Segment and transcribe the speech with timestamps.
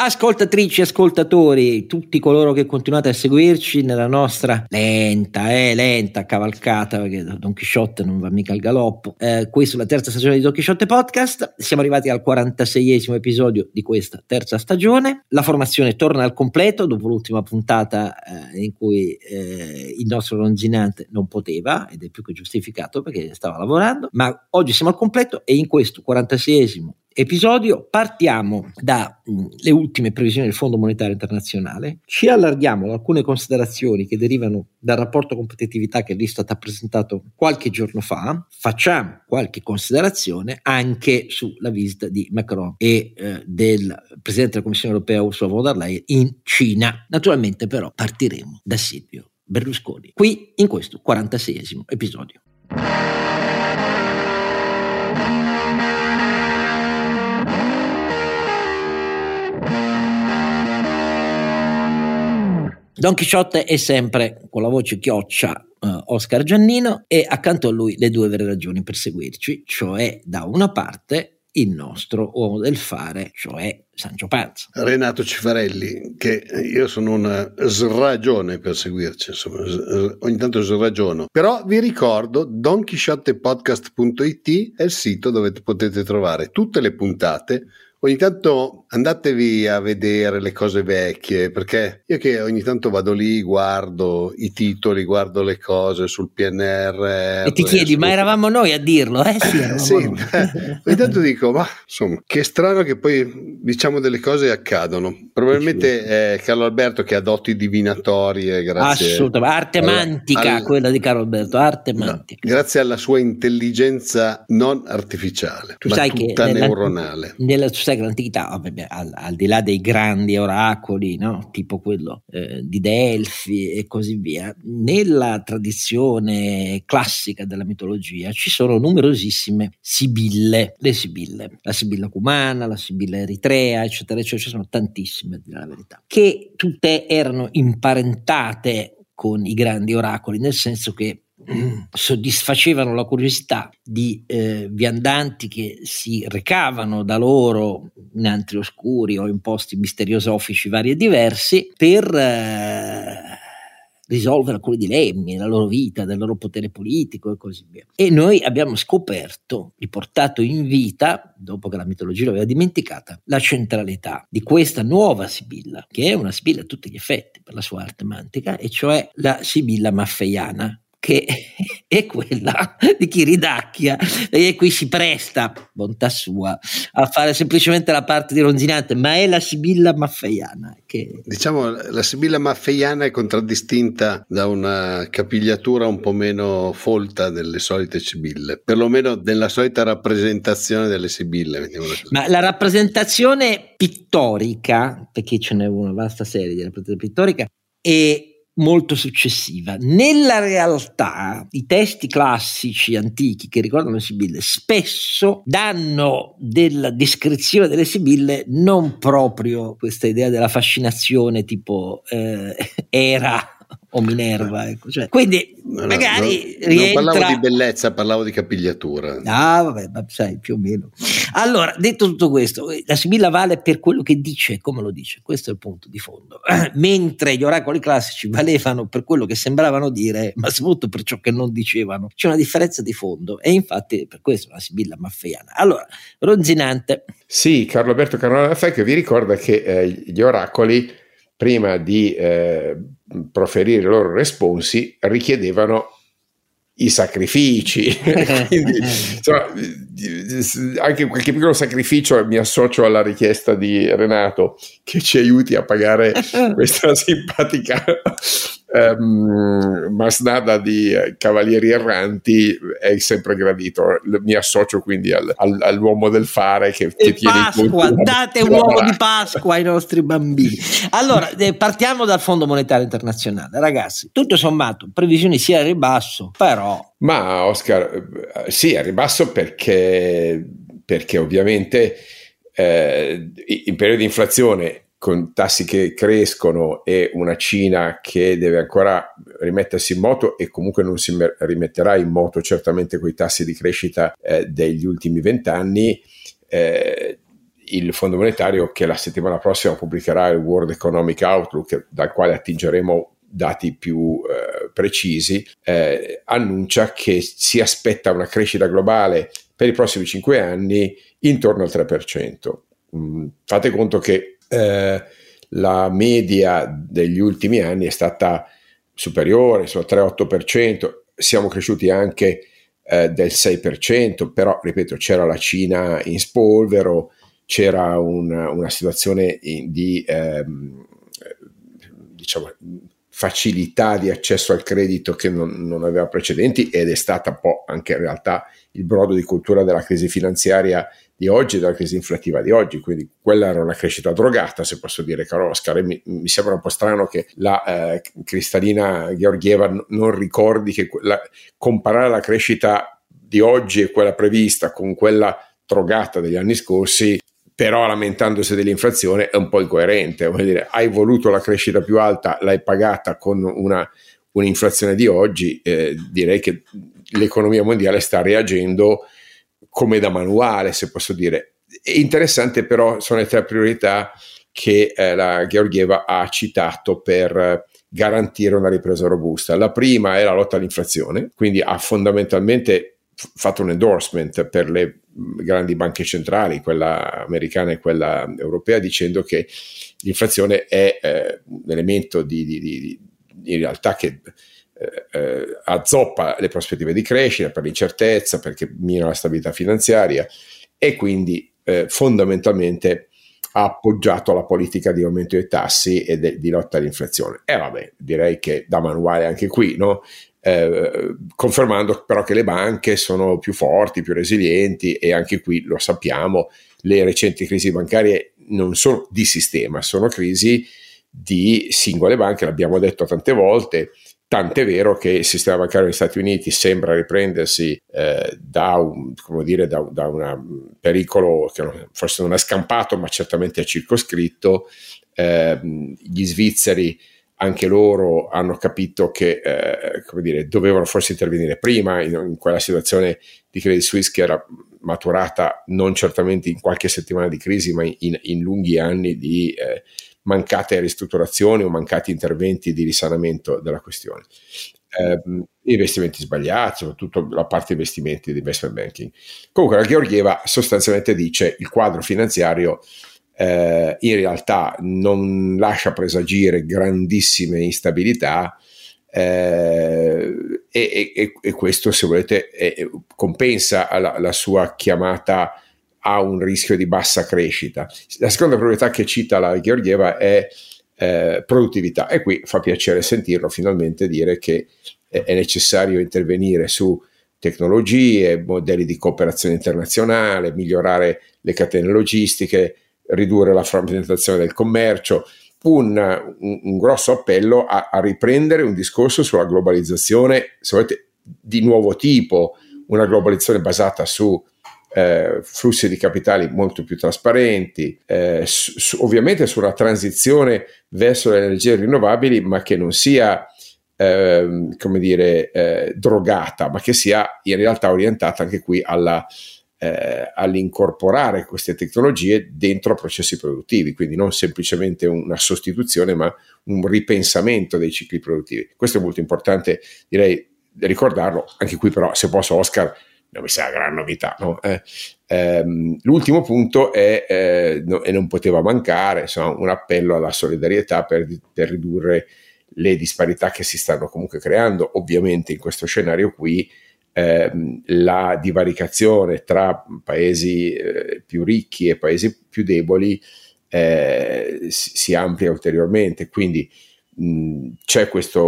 [0.00, 7.24] Ascoltatrici, ascoltatori, tutti coloro che continuate a seguirci nella nostra lenta, eh, lenta cavalcata, perché
[7.24, 9.16] Don Chisciotte non va mica al galoppo.
[9.18, 11.54] Eh, questa è la terza stagione di Don Chisciotte Podcast.
[11.56, 15.24] Siamo arrivati al 46esimo episodio di questa terza stagione.
[15.30, 21.08] La formazione torna al completo dopo l'ultima puntata eh, in cui eh, il nostro longinante
[21.10, 25.44] non poteva, ed è più che giustificato perché stava lavorando, ma oggi siamo al completo
[25.44, 26.90] e in questo 46esimo
[27.20, 34.16] episodio partiamo dalle ultime previsioni del Fondo Monetario Internazionale, ci allarghiamo ad alcune considerazioni che
[34.16, 41.26] derivano dal rapporto competitività che l'Istat ha presentato qualche giorno fa, facciamo qualche considerazione anche
[41.28, 43.92] sulla visita di Macron e eh, del
[44.22, 47.04] Presidente della Commissione Europea Ursula von der Leyen in Cina.
[47.08, 52.40] Naturalmente però partiremo da Silvio Berlusconi, qui in questo 46esimo episodio.
[62.98, 67.94] Don Chisciotte è sempre con la voce chioccia uh, Oscar Giannino e accanto a lui
[67.96, 73.30] le due vere ragioni per seguirci, cioè da una parte il nostro uomo del fare,
[73.34, 74.66] cioè Sancio Panza.
[74.72, 79.58] Renato Cifarelli, che io sono una sragione per seguirci, insomma,
[80.18, 81.26] ogni tanto sragiono.
[81.30, 87.66] Però vi ricordo donchisciottepodcast.it è il sito dove potete trovare tutte le puntate
[88.00, 93.42] Ogni tanto andatevi a vedere le cose vecchie, perché io che ogni tanto vado lì,
[93.42, 97.44] guardo i titoli, guardo le cose sul PNR.
[97.46, 97.98] E ti chiedi, su...
[97.98, 99.24] ma eravamo noi a dirlo?
[99.24, 99.94] Eh sì, sì
[100.84, 105.14] ogni tanto dico, ma insomma, che strano che poi diciamo delle cose accadono.
[105.32, 109.12] Probabilmente è Carlo Alberto che ha doti divinatorie, grazie.
[109.12, 110.62] Assolutamente, arte mantica al...
[110.62, 112.40] quella di Carlo Alberto, arte mantica.
[112.42, 117.34] No, grazie alla sua intelligenza non artificiale, tu ma sai tutta che nella, neuronale.
[117.38, 121.48] Nella, sai che l'antichità, vabbè, al, al, di là dei grandi oracoli, no?
[121.50, 128.78] tipo quello eh, di Delfi e così via, nella tradizione classica della mitologia ci sono
[128.78, 135.36] numerosissime sibille, le sibille, la sibilla cumana, la sibilla eritrea, eccetera, eccetera, ci sono tantissime,
[135.36, 141.24] a dire la verità, che tutte erano imparentate con i grandi oracoli, nel senso che
[141.90, 149.28] soddisfacevano la curiosità di eh, viandanti che si recavano da loro in antri oscuri o
[149.28, 153.38] in posti misteriosofici vari e diversi per eh,
[154.08, 157.84] risolvere alcuni dilemmi della loro vita, del loro potere politico e così via.
[157.94, 164.26] E noi abbiamo scoperto, riportato in vita, dopo che la mitologia l'aveva dimenticata, la centralità
[164.28, 167.82] di questa nuova Sibilla, che è una Sibilla a tutti gli effetti per la sua
[167.82, 171.26] arte mantica, e cioè la Sibilla maffeiana, che
[171.86, 173.96] è quella di chi ridacchia
[174.30, 176.58] e qui si presta, bontà sua,
[176.92, 180.76] a fare semplicemente la parte di ronzinante, ma è la Sibilla maffeiana.
[180.84, 181.22] Che...
[181.24, 188.00] Diciamo, la Sibilla maffeiana è contraddistinta da una capigliatura un po' meno folta delle solite
[188.00, 191.70] Sibille, perlomeno nella solita rappresentazione delle Sibille.
[192.10, 197.46] Ma la rappresentazione pittorica, perché ce n'è una vasta serie di rappresentazione pittorica,
[197.80, 198.27] è
[198.58, 199.76] molto successiva.
[199.78, 207.84] Nella realtà i testi classici antichi che ricordano le Sibille spesso danno della descrizione delle
[207.84, 212.54] Sibille non proprio questa idea della fascinazione tipo eh,
[212.88, 213.57] era
[213.98, 214.68] o Minerva.
[214.68, 214.90] Ecco.
[214.90, 217.00] Cioè, quindi no, magari no, rientra...
[217.00, 219.20] Non parlavo di bellezza, parlavo di capigliatura.
[219.24, 220.90] Ah, vabbè, ma sai, più o meno.
[221.32, 225.20] Allora, detto tutto questo, la Sibilla vale per quello che dice e come lo dice,
[225.22, 226.40] questo è il punto di fondo.
[226.74, 231.30] Mentre gli oracoli classici valevano per quello che sembravano dire, ma soprattutto per ciò che
[231.30, 232.08] non dicevano.
[232.14, 235.52] C'è una differenza di fondo e infatti per questo è una Sibilla maffeiana.
[235.54, 235.86] Allora,
[236.20, 237.04] Ronzinante.
[237.26, 240.90] Sì, Carlo Alberto Carnale che vi ricorda che eh, gli oracoli
[241.38, 242.76] prima di eh,
[243.30, 245.86] proferire i loro responsi richiedevano
[246.80, 247.96] i sacrifici.
[248.48, 249.46] Quindi, insomma,
[250.80, 256.12] anche qualche piccolo sacrificio mi associo alla richiesta di Renato che ci aiuti a pagare
[256.54, 257.84] questa simpatica
[258.72, 264.00] um, masnada di eh, cavalieri erranti è sempre gradito.
[264.22, 268.82] Mi associo quindi al, al, all'uomo del fare che, che tiene Pasqua, date un uovo
[268.82, 270.56] di Pasqua ai nostri bambini.
[270.90, 273.58] Allora, eh, partiamo dal Fondo Monetario Internazionale.
[273.58, 276.84] Ragazzi, tutto sommato, previsioni sia a ribasso, però...
[276.98, 278.08] Ma Oscar,
[278.46, 280.44] eh, sì, a ribasso perché,
[280.84, 281.96] perché ovviamente
[282.52, 283.30] eh,
[283.64, 289.92] in periodo di inflazione con tassi che crescono e una Cina che deve ancora rimettersi
[289.92, 294.46] in moto e comunque non si rimetterà in moto certamente quei tassi di crescita eh,
[294.46, 296.02] degli ultimi vent'anni,
[296.48, 297.18] eh,
[297.70, 303.16] il Fondo Monetario che la settimana prossima pubblicherà il World Economic Outlook dal quale attingeremo
[303.30, 310.06] dati più eh, precisi, eh, annuncia che si aspetta una crescita globale per i prossimi
[310.06, 312.62] cinque anni intorno al 3%.
[312.96, 315.04] Mm, fate conto che eh,
[315.50, 318.46] la media degli ultimi anni è stata
[318.94, 322.40] superiore, sul 3-8%, siamo cresciuti anche
[322.82, 327.12] eh, del 6%, però ripeto c'era la Cina in spolvero,
[327.44, 330.86] c'era una, una situazione di ehm,
[332.14, 332.52] diciamo,
[333.18, 337.64] facilità di accesso al credito che non, non, aveva precedenti ed è stata un po'
[337.66, 340.86] anche in realtà il brodo di cultura della crisi finanziaria
[341.16, 344.78] di oggi e della crisi inflattiva di oggi, quindi quella era una crescita drogata, se
[344.78, 349.12] posso dire, caro Oscar, e mi, mi sembra un po' strano che la eh, Cristalina
[349.16, 351.20] Georgieva non ricordi che la,
[351.56, 355.36] comparare la crescita di oggi e quella prevista con quella
[355.66, 357.18] drogata degli anni scorsi
[357.58, 362.38] però lamentandosi dell'inflazione è un po' incoerente, vuol dire hai voluto la crescita più alta,
[362.42, 363.84] l'hai pagata con una,
[364.30, 366.62] un'inflazione di oggi, eh, direi che
[367.18, 369.00] l'economia mondiale sta reagendo
[369.70, 371.54] come da manuale, se posso dire.
[371.82, 374.12] È interessante però sono le tre priorità
[374.52, 379.56] che eh, la Georgieva ha citato per garantire una ripresa robusta.
[379.56, 382.97] La prima è la lotta all'inflazione, quindi ha fondamentalmente
[383.34, 389.48] fatto un endorsement per le grandi banche centrali, quella americana e quella europea, dicendo che
[390.02, 393.00] l'inflazione è eh, un elemento di, di, di,
[393.44, 394.20] in realtà che
[394.74, 400.26] eh, eh, azzoppa le prospettive di crescita per l'incertezza, perché mina la stabilità finanziaria
[400.78, 403.08] e quindi eh, fondamentalmente
[403.52, 407.40] ha appoggiato la politica di aumento dei tassi e de, di lotta all'inflazione.
[407.44, 410.02] E vabbè, direi che da manuale anche qui, no?
[410.48, 415.78] Eh, confermando però che le banche sono più forti, più resilienti e anche qui lo
[415.78, 416.48] sappiamo,
[416.82, 420.66] le recenti crisi bancarie non sono di sistema, sono crisi
[421.10, 423.90] di singole banche, l'abbiamo detto tante volte,
[424.28, 429.66] tant'è vero che il sistema bancario negli Stati Uniti sembra riprendersi eh, da un dire,
[429.66, 434.68] da, da un pericolo che forse non è scampato ma certamente è circoscritto,
[435.14, 436.98] eh, gli svizzeri
[437.40, 443.18] anche loro hanno capito che eh, dire, dovevano forse intervenire prima in, in, quella situazione
[443.50, 444.44] di Credit Suisse che era
[444.80, 449.84] maturata non certamente in qualche settimana di crisi, ma in, in lunghi anni di eh,
[450.22, 454.24] mancate ristrutturazioni o mancati interventi di risanamento della questione.
[454.90, 459.12] Eh, investimenti sbagliati, soprattutto la parte investimenti di investment banking.
[459.52, 462.80] Comunque la Georgieva sostanzialmente dice il quadro finanziario
[463.40, 468.58] eh, in realtà non lascia presagire grandissime instabilità
[469.08, 470.34] eh,
[470.68, 472.74] e, e, e, questo se volete è,
[473.14, 475.52] compensa la, la, sua chiamata
[476.00, 477.86] a un rischio di bassa crescita.
[478.18, 480.48] La seconda priorità che cita la Georgieva è
[480.96, 484.66] eh, produttività e qui fa piacere sentirlo finalmente dire che
[485.08, 487.00] è necessario intervenire su
[487.38, 492.74] tecnologie, modelli di cooperazione internazionale, migliorare le catene logistiche,
[493.08, 495.24] ridurre la frammentazione del commercio,
[495.62, 495.96] un,
[496.38, 501.96] un, un grosso appello a, a, riprendere un discorso sulla globalizzazione, se volete, di nuovo
[501.96, 502.56] tipo,
[502.88, 504.42] una globalizzazione basata su
[504.94, 511.30] eh, flussi di capitali molto più trasparenti, eh, su, su, ovviamente su una transizione verso
[511.30, 513.46] le energie rinnovabili, ma che non sia
[513.96, 519.26] eh, come dire, eh, drogata, ma che sia in realtà orientata anche qui alla
[519.78, 526.32] eh, all'incorporare queste tecnologie dentro processi produttivi, quindi non semplicemente una sostituzione, ma
[526.64, 528.70] un ripensamento dei cicli produttivi.
[528.76, 530.46] Questo è molto importante, direi,
[530.80, 531.44] ricordarlo.
[531.58, 532.92] Anche qui, però, se posso, Oscar,
[533.30, 534.36] non mi sa una gran novità.
[534.40, 534.60] No?
[534.62, 534.82] Eh,
[535.26, 541.04] ehm, l'ultimo punto è, eh, no, e non poteva mancare, insomma, un appello alla solidarietà
[541.04, 542.26] per, per ridurre
[542.74, 544.90] le disparità che si stanno comunque creando.
[544.94, 546.68] Ovviamente in questo scenario qui
[547.18, 553.20] Ehm, la divaricazione tra paesi eh, più ricchi e paesi più deboli
[553.68, 556.28] eh, si, si, amplia ulteriormente.
[556.28, 556.70] Quindi
[557.16, 558.40] mh, c'è questa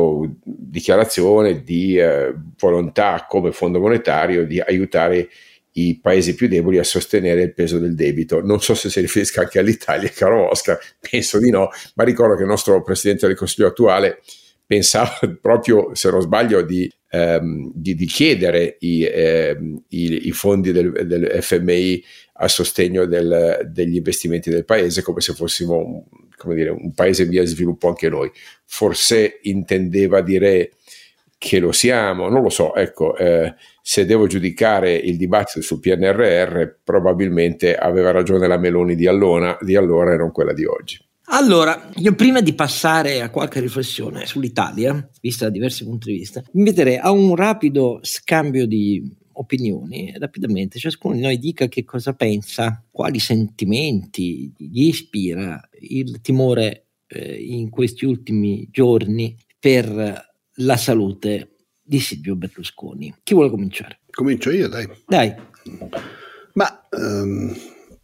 [0.45, 5.29] dichiarazione di eh, volontà come Fondo Monetario di aiutare
[5.73, 8.41] i paesi più deboli a sostenere il peso del debito.
[8.41, 10.79] Non so se si riferisca anche all'Italia, caro Oscar,
[11.11, 14.21] penso di no, ma ricordo che il nostro Presidente del Consiglio attuale
[14.65, 20.73] pensava proprio, se non sbaglio, di ehm, di, di, chiedere i, ehm, i, i fondi
[20.73, 22.03] del, del, FMI
[22.35, 26.07] a sostegno del, degli investimenti del paese come se fossimo
[26.41, 28.31] come dire, un paese via sviluppo anche noi.
[28.65, 30.73] Forse intendeva dire
[31.37, 36.77] che lo siamo, non lo so, ecco, eh, se devo giudicare il dibattito sul PNRR,
[36.83, 40.99] probabilmente aveva ragione la Meloni di allora, di allora e non quella di oggi.
[41.33, 46.43] Allora, io prima di passare a qualche riflessione sull'Italia, vista da diversi punti di vista,
[46.55, 52.85] inviterei a un rapido scambio di opinioni rapidamente, ciascuno di noi dica che cosa pensa,
[52.91, 62.01] quali sentimenti gli ispira il timore eh, in questi ultimi giorni per la salute di
[62.01, 63.15] Silvio Berlusconi.
[63.23, 64.01] Chi vuole cominciare?
[64.11, 64.89] Comincio io, dai.
[65.07, 65.33] Dai.
[66.55, 67.55] Ma um,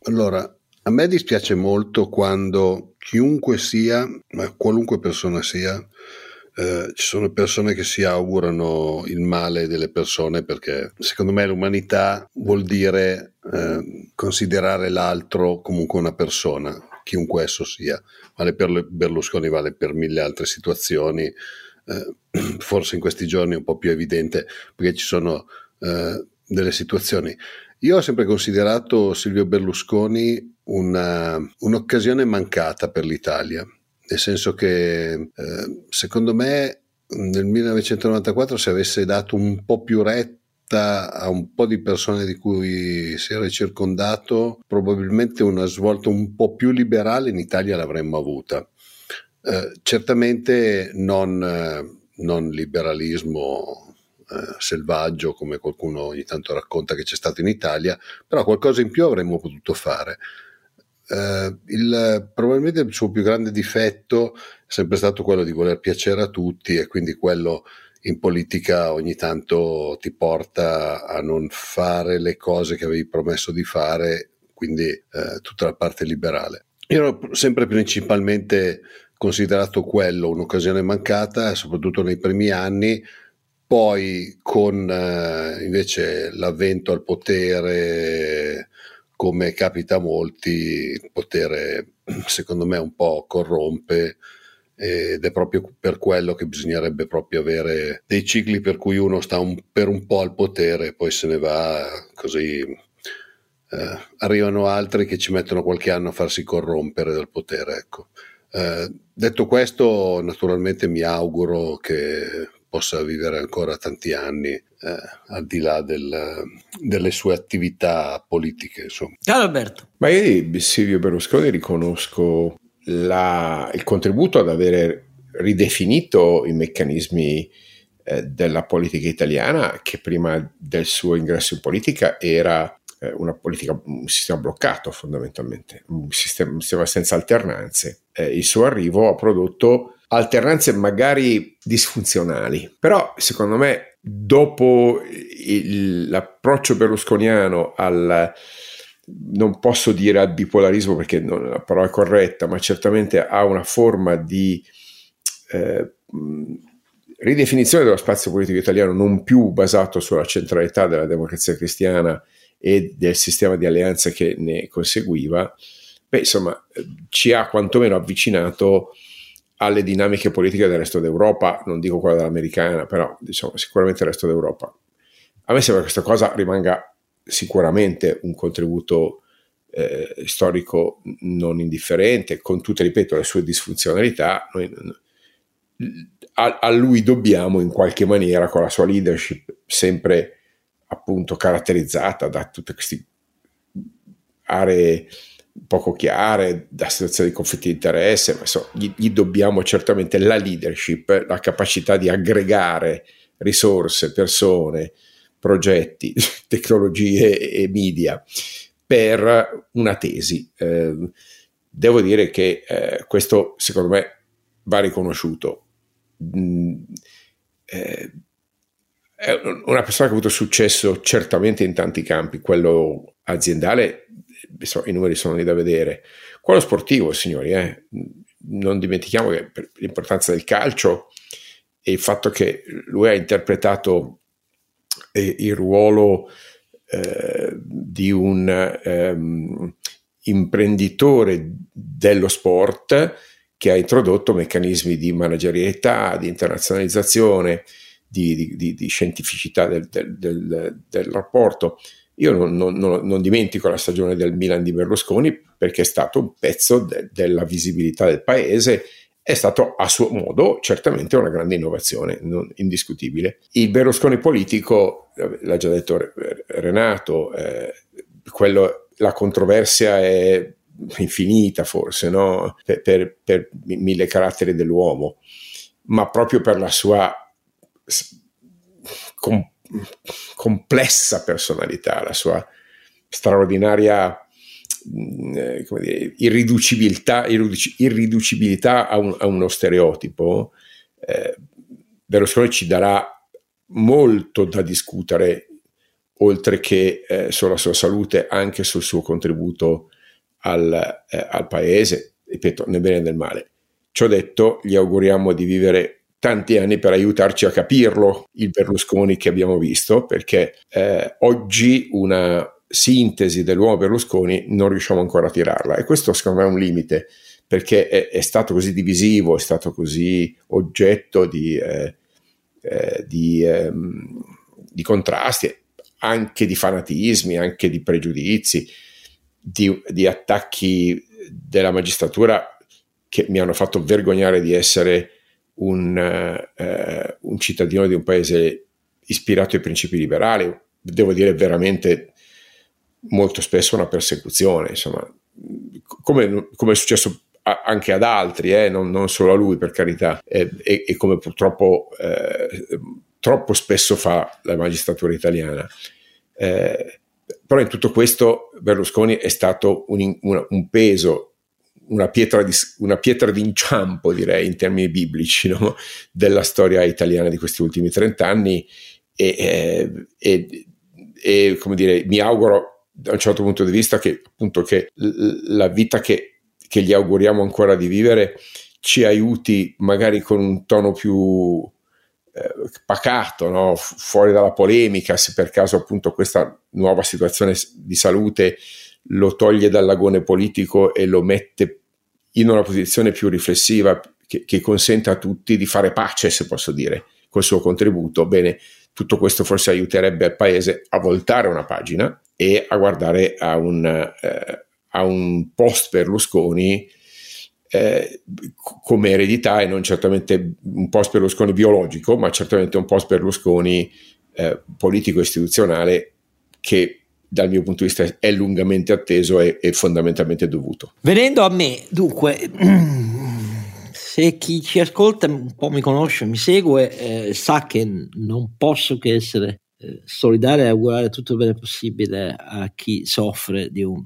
[0.03, 5.77] allora, a me dispiace molto quando chiunque sia, ma qualunque persona sia,
[6.57, 12.29] eh, ci sono persone che si augurano il male delle persone perché secondo me l'umanità
[12.33, 18.03] vuol dire eh, considerare l'altro comunque una persona, chiunque esso sia.
[18.35, 21.27] Vale per Berlusconi, vale per mille altre situazioni.
[21.27, 22.15] Eh,
[22.59, 25.47] forse in questi giorni è un po' più evidente perché ci sono
[25.79, 27.37] eh, delle situazioni.
[27.81, 33.67] Io ho sempre considerato Silvio Berlusconi una, un'occasione mancata per l'Italia
[34.09, 35.31] nel senso che eh,
[35.89, 41.81] secondo me nel 1994 se avesse dato un po' più retta a un po' di
[41.81, 47.77] persone di cui si era circondato, probabilmente una svolta un po' più liberale in Italia
[47.77, 48.69] l'avremmo avuta.
[49.43, 53.86] Eh, certamente non, eh, non liberalismo
[54.29, 58.91] eh, selvaggio come qualcuno ogni tanto racconta che c'è stato in Italia, però qualcosa in
[58.91, 60.19] più avremmo potuto fare.
[61.09, 66.21] Uh, il, probabilmente il suo più grande difetto è sempre stato quello di voler piacere
[66.21, 67.63] a tutti e quindi quello
[68.01, 73.63] in politica ogni tanto ti porta a non fare le cose che avevi promesso di
[73.63, 76.67] fare, quindi uh, tutta la parte liberale.
[76.89, 78.81] Io ho sempre principalmente
[79.17, 83.03] considerato quello un'occasione mancata, soprattutto nei primi anni,
[83.67, 88.69] poi con uh, invece l'avvento al potere
[89.17, 91.95] come capita a molti, il potere
[92.27, 94.19] secondo me un po' corrompe
[94.79, 99.39] ed è proprio per quello che bisognerebbe proprio avere dei cicli per cui uno sta
[99.39, 105.07] un, per un po' al potere e poi se ne va così eh, arrivano altri
[105.07, 108.09] che ci mettono qualche anno a farsi corrompere dal potere ecco.
[108.53, 114.63] eh, detto questo naturalmente mi auguro che possa vivere ancora tanti anni eh,
[115.29, 116.45] al di là del,
[116.79, 118.83] delle sue attività politiche.
[118.83, 119.15] Insomma.
[119.19, 119.89] Ciao Alberto.
[119.97, 125.05] Ma io di Silvio Berlusconi riconosco la, il contributo ad avere
[125.39, 127.51] ridefinito i meccanismi
[128.05, 133.81] eh, della politica italiana che prima del suo ingresso in politica era eh, una politica,
[133.87, 138.03] un sistema bloccato fondamentalmente, un sistema, un sistema senza alternanze.
[138.13, 146.77] Eh, il suo arrivo ha prodotto alternanze magari disfunzionali, però secondo me dopo il, l'approccio
[146.77, 148.33] berlusconiano al
[149.35, 153.63] non posso dire al bipolarismo perché non, la parola è corretta, ma certamente ha una
[153.63, 154.63] forma di
[155.53, 155.93] eh,
[157.19, 162.21] ridefinizione dello spazio politico italiano non più basato sulla centralità della democrazia cristiana
[162.59, 165.55] e del sistema di alleanze che ne conseguiva,
[166.09, 166.67] beh, insomma,
[167.09, 168.93] ci ha quantomeno avvicinato
[169.59, 174.27] alle dinamiche politiche del resto d'Europa, non dico quella dell'americana, però diciamo sicuramente il resto
[174.27, 174.75] d'Europa.
[175.49, 179.23] A me sembra che questa cosa rimanga sicuramente un contributo
[179.71, 184.49] eh, storico non indifferente, con tutte, ripeto, le sue disfunzionalità.
[184.53, 184.73] Noi,
[186.35, 190.33] a, a, lui dobbiamo in qualche maniera, con la sua leadership sempre
[190.89, 193.05] appunto caratterizzata da tutte queste
[194.45, 195.07] aree
[195.67, 200.37] poco chiare, da situazioni di conflitti di interesse, ma insomma, gli, gli, dobbiamo certamente la
[200.37, 203.05] leadership, la capacità di aggregare
[203.39, 204.93] risorse, persone,
[205.39, 206.15] progetti,
[206.49, 208.23] tecnologie e media
[208.87, 210.51] per una tesi.
[210.57, 211.11] Eh,
[211.69, 214.23] devo dire che eh, questo secondo me
[214.65, 215.65] va riconosciuto.
[216.23, 216.83] Mm,
[217.65, 218.13] eh,
[219.15, 219.33] è
[219.65, 224.06] una persona che ha avuto successo certamente in tanti campi, quello aziendale
[224.85, 226.03] i numeri sono lì da vedere.
[226.41, 227.87] Quello sportivo, signori, eh,
[228.49, 231.09] non dimentichiamo che l'importanza del calcio
[231.81, 234.21] e il fatto che lui ha interpretato
[235.13, 236.29] eh, il ruolo
[236.87, 239.75] eh, di un ehm,
[240.23, 243.15] imprenditore dello sport
[243.57, 247.65] che ha introdotto meccanismi di managerialità, di internazionalizzazione,
[248.07, 251.79] di, di, di scientificità del, del, del, del rapporto
[252.17, 256.33] io non, non, non, dimentico la stagione del Milan di Berlusconi perché è stato un
[256.39, 258.85] pezzo de, della visibilità del paese
[259.27, 262.21] è stato a suo modo certamente una grande innovazione,
[262.55, 263.41] indiscutibile.
[263.53, 266.13] Il Berlusconi politico, l'ha già detto
[266.47, 267.73] Renato, eh,
[268.31, 270.55] quello, la controversia è
[270.99, 272.55] infinita forse, no?
[272.65, 275.17] per, per, per, mille caratteri dell'uomo,
[275.87, 277.13] ma proprio per la sua
[279.17, 279.51] com-
[280.35, 282.47] complessa personalità, la sua
[283.09, 284.19] straordinaria
[284.89, 290.53] mm, eh, dire, irriducibilità, irriducibilità a, un, a, uno stereotipo,
[291.01, 291.37] eh,
[292.05, 293.05] Berlusconi ci darà
[293.71, 295.49] molto da discutere,
[296.19, 299.91] oltre che eh, sulla sua salute, anche sul suo contributo
[300.39, 303.51] al, eh, al paese, ripeto, nel bene e nel male.
[303.91, 305.96] Ciò detto, gli auguriamo di vivere
[306.27, 312.45] tanti anni per aiutarci a capirlo il Berlusconi che abbiamo visto, perché eh, oggi una
[312.67, 315.77] sintesi dell'uomo Berlusconi non riusciamo ancora a tirarla.
[315.77, 317.07] E questo secondo me è un limite
[317.47, 321.95] perché è, è stato così divisivo, è stato così oggetto di, eh,
[322.61, 324.21] eh, di, ehm,
[324.69, 325.55] di contrasti,
[325.99, 328.69] anche di fanatismi, anche di pregiudizi
[329.39, 332.45] di, di attacchi della magistratura
[333.09, 335.16] che mi hanno fatto vergognare di essere
[335.57, 335.97] un,
[336.55, 338.65] eh, un, cittadino di un paese
[339.07, 342.13] ispirato ai principi liberali, devo dire veramente
[343.09, 345.07] molto spesso una persecuzione, insomma,
[346.03, 350.21] come, come è successo anche ad altri, eh, non, non, solo a lui per carità,
[350.25, 352.67] e, e, e come purtroppo eh,
[353.21, 355.67] troppo spesso fa la magistratura italiana.
[356.35, 357.01] Eh,
[357.47, 361.36] però in tutto questo Berlusconi è stato un, un, un peso,
[361.89, 365.77] una pietra, di, una pietra d'inciampo, direi, in termini biblici, no?
[366.11, 368.67] della storia italiana di questi ultimi trent'anni
[369.15, 370.67] e, e,
[371.23, 375.69] e, come dire, mi auguro da un certo punto di vista che appunto che la
[375.69, 378.39] vita che, che gli auguriamo ancora di vivere
[378.81, 381.63] ci aiuti magari con un tono più
[382.33, 383.75] eh, pacato, no?
[383.77, 388.57] fuori dalla polemica, se per caso appunto questa nuova situazione di salute
[389.09, 391.81] lo toglie dal lagone politico e lo mette
[392.33, 396.73] in una posizione più riflessiva che, che consente a tutti di fare pace, se posso
[396.73, 398.27] dire, col suo contributo.
[398.27, 398.59] Bene,
[398.93, 403.85] tutto questo forse aiuterebbe il Paese a voltare una pagina e a guardare a un,
[403.85, 406.89] eh, a un post Berlusconi
[407.69, 408.23] eh,
[408.83, 413.91] come eredità e non certamente un post Berlusconi biologico, ma certamente un post Berlusconi
[414.33, 416.13] eh, politico-istituzionale
[416.61, 420.93] che dal mio punto di vista è lungamente atteso e, e fondamentalmente dovuto.
[421.01, 422.51] Venendo a me, dunque,
[423.93, 428.99] se chi ci ascolta un po' mi conosce, mi segue, eh, sa che non posso
[428.99, 434.03] che essere eh, solidale e augurare tutto il bene possibile a chi soffre di un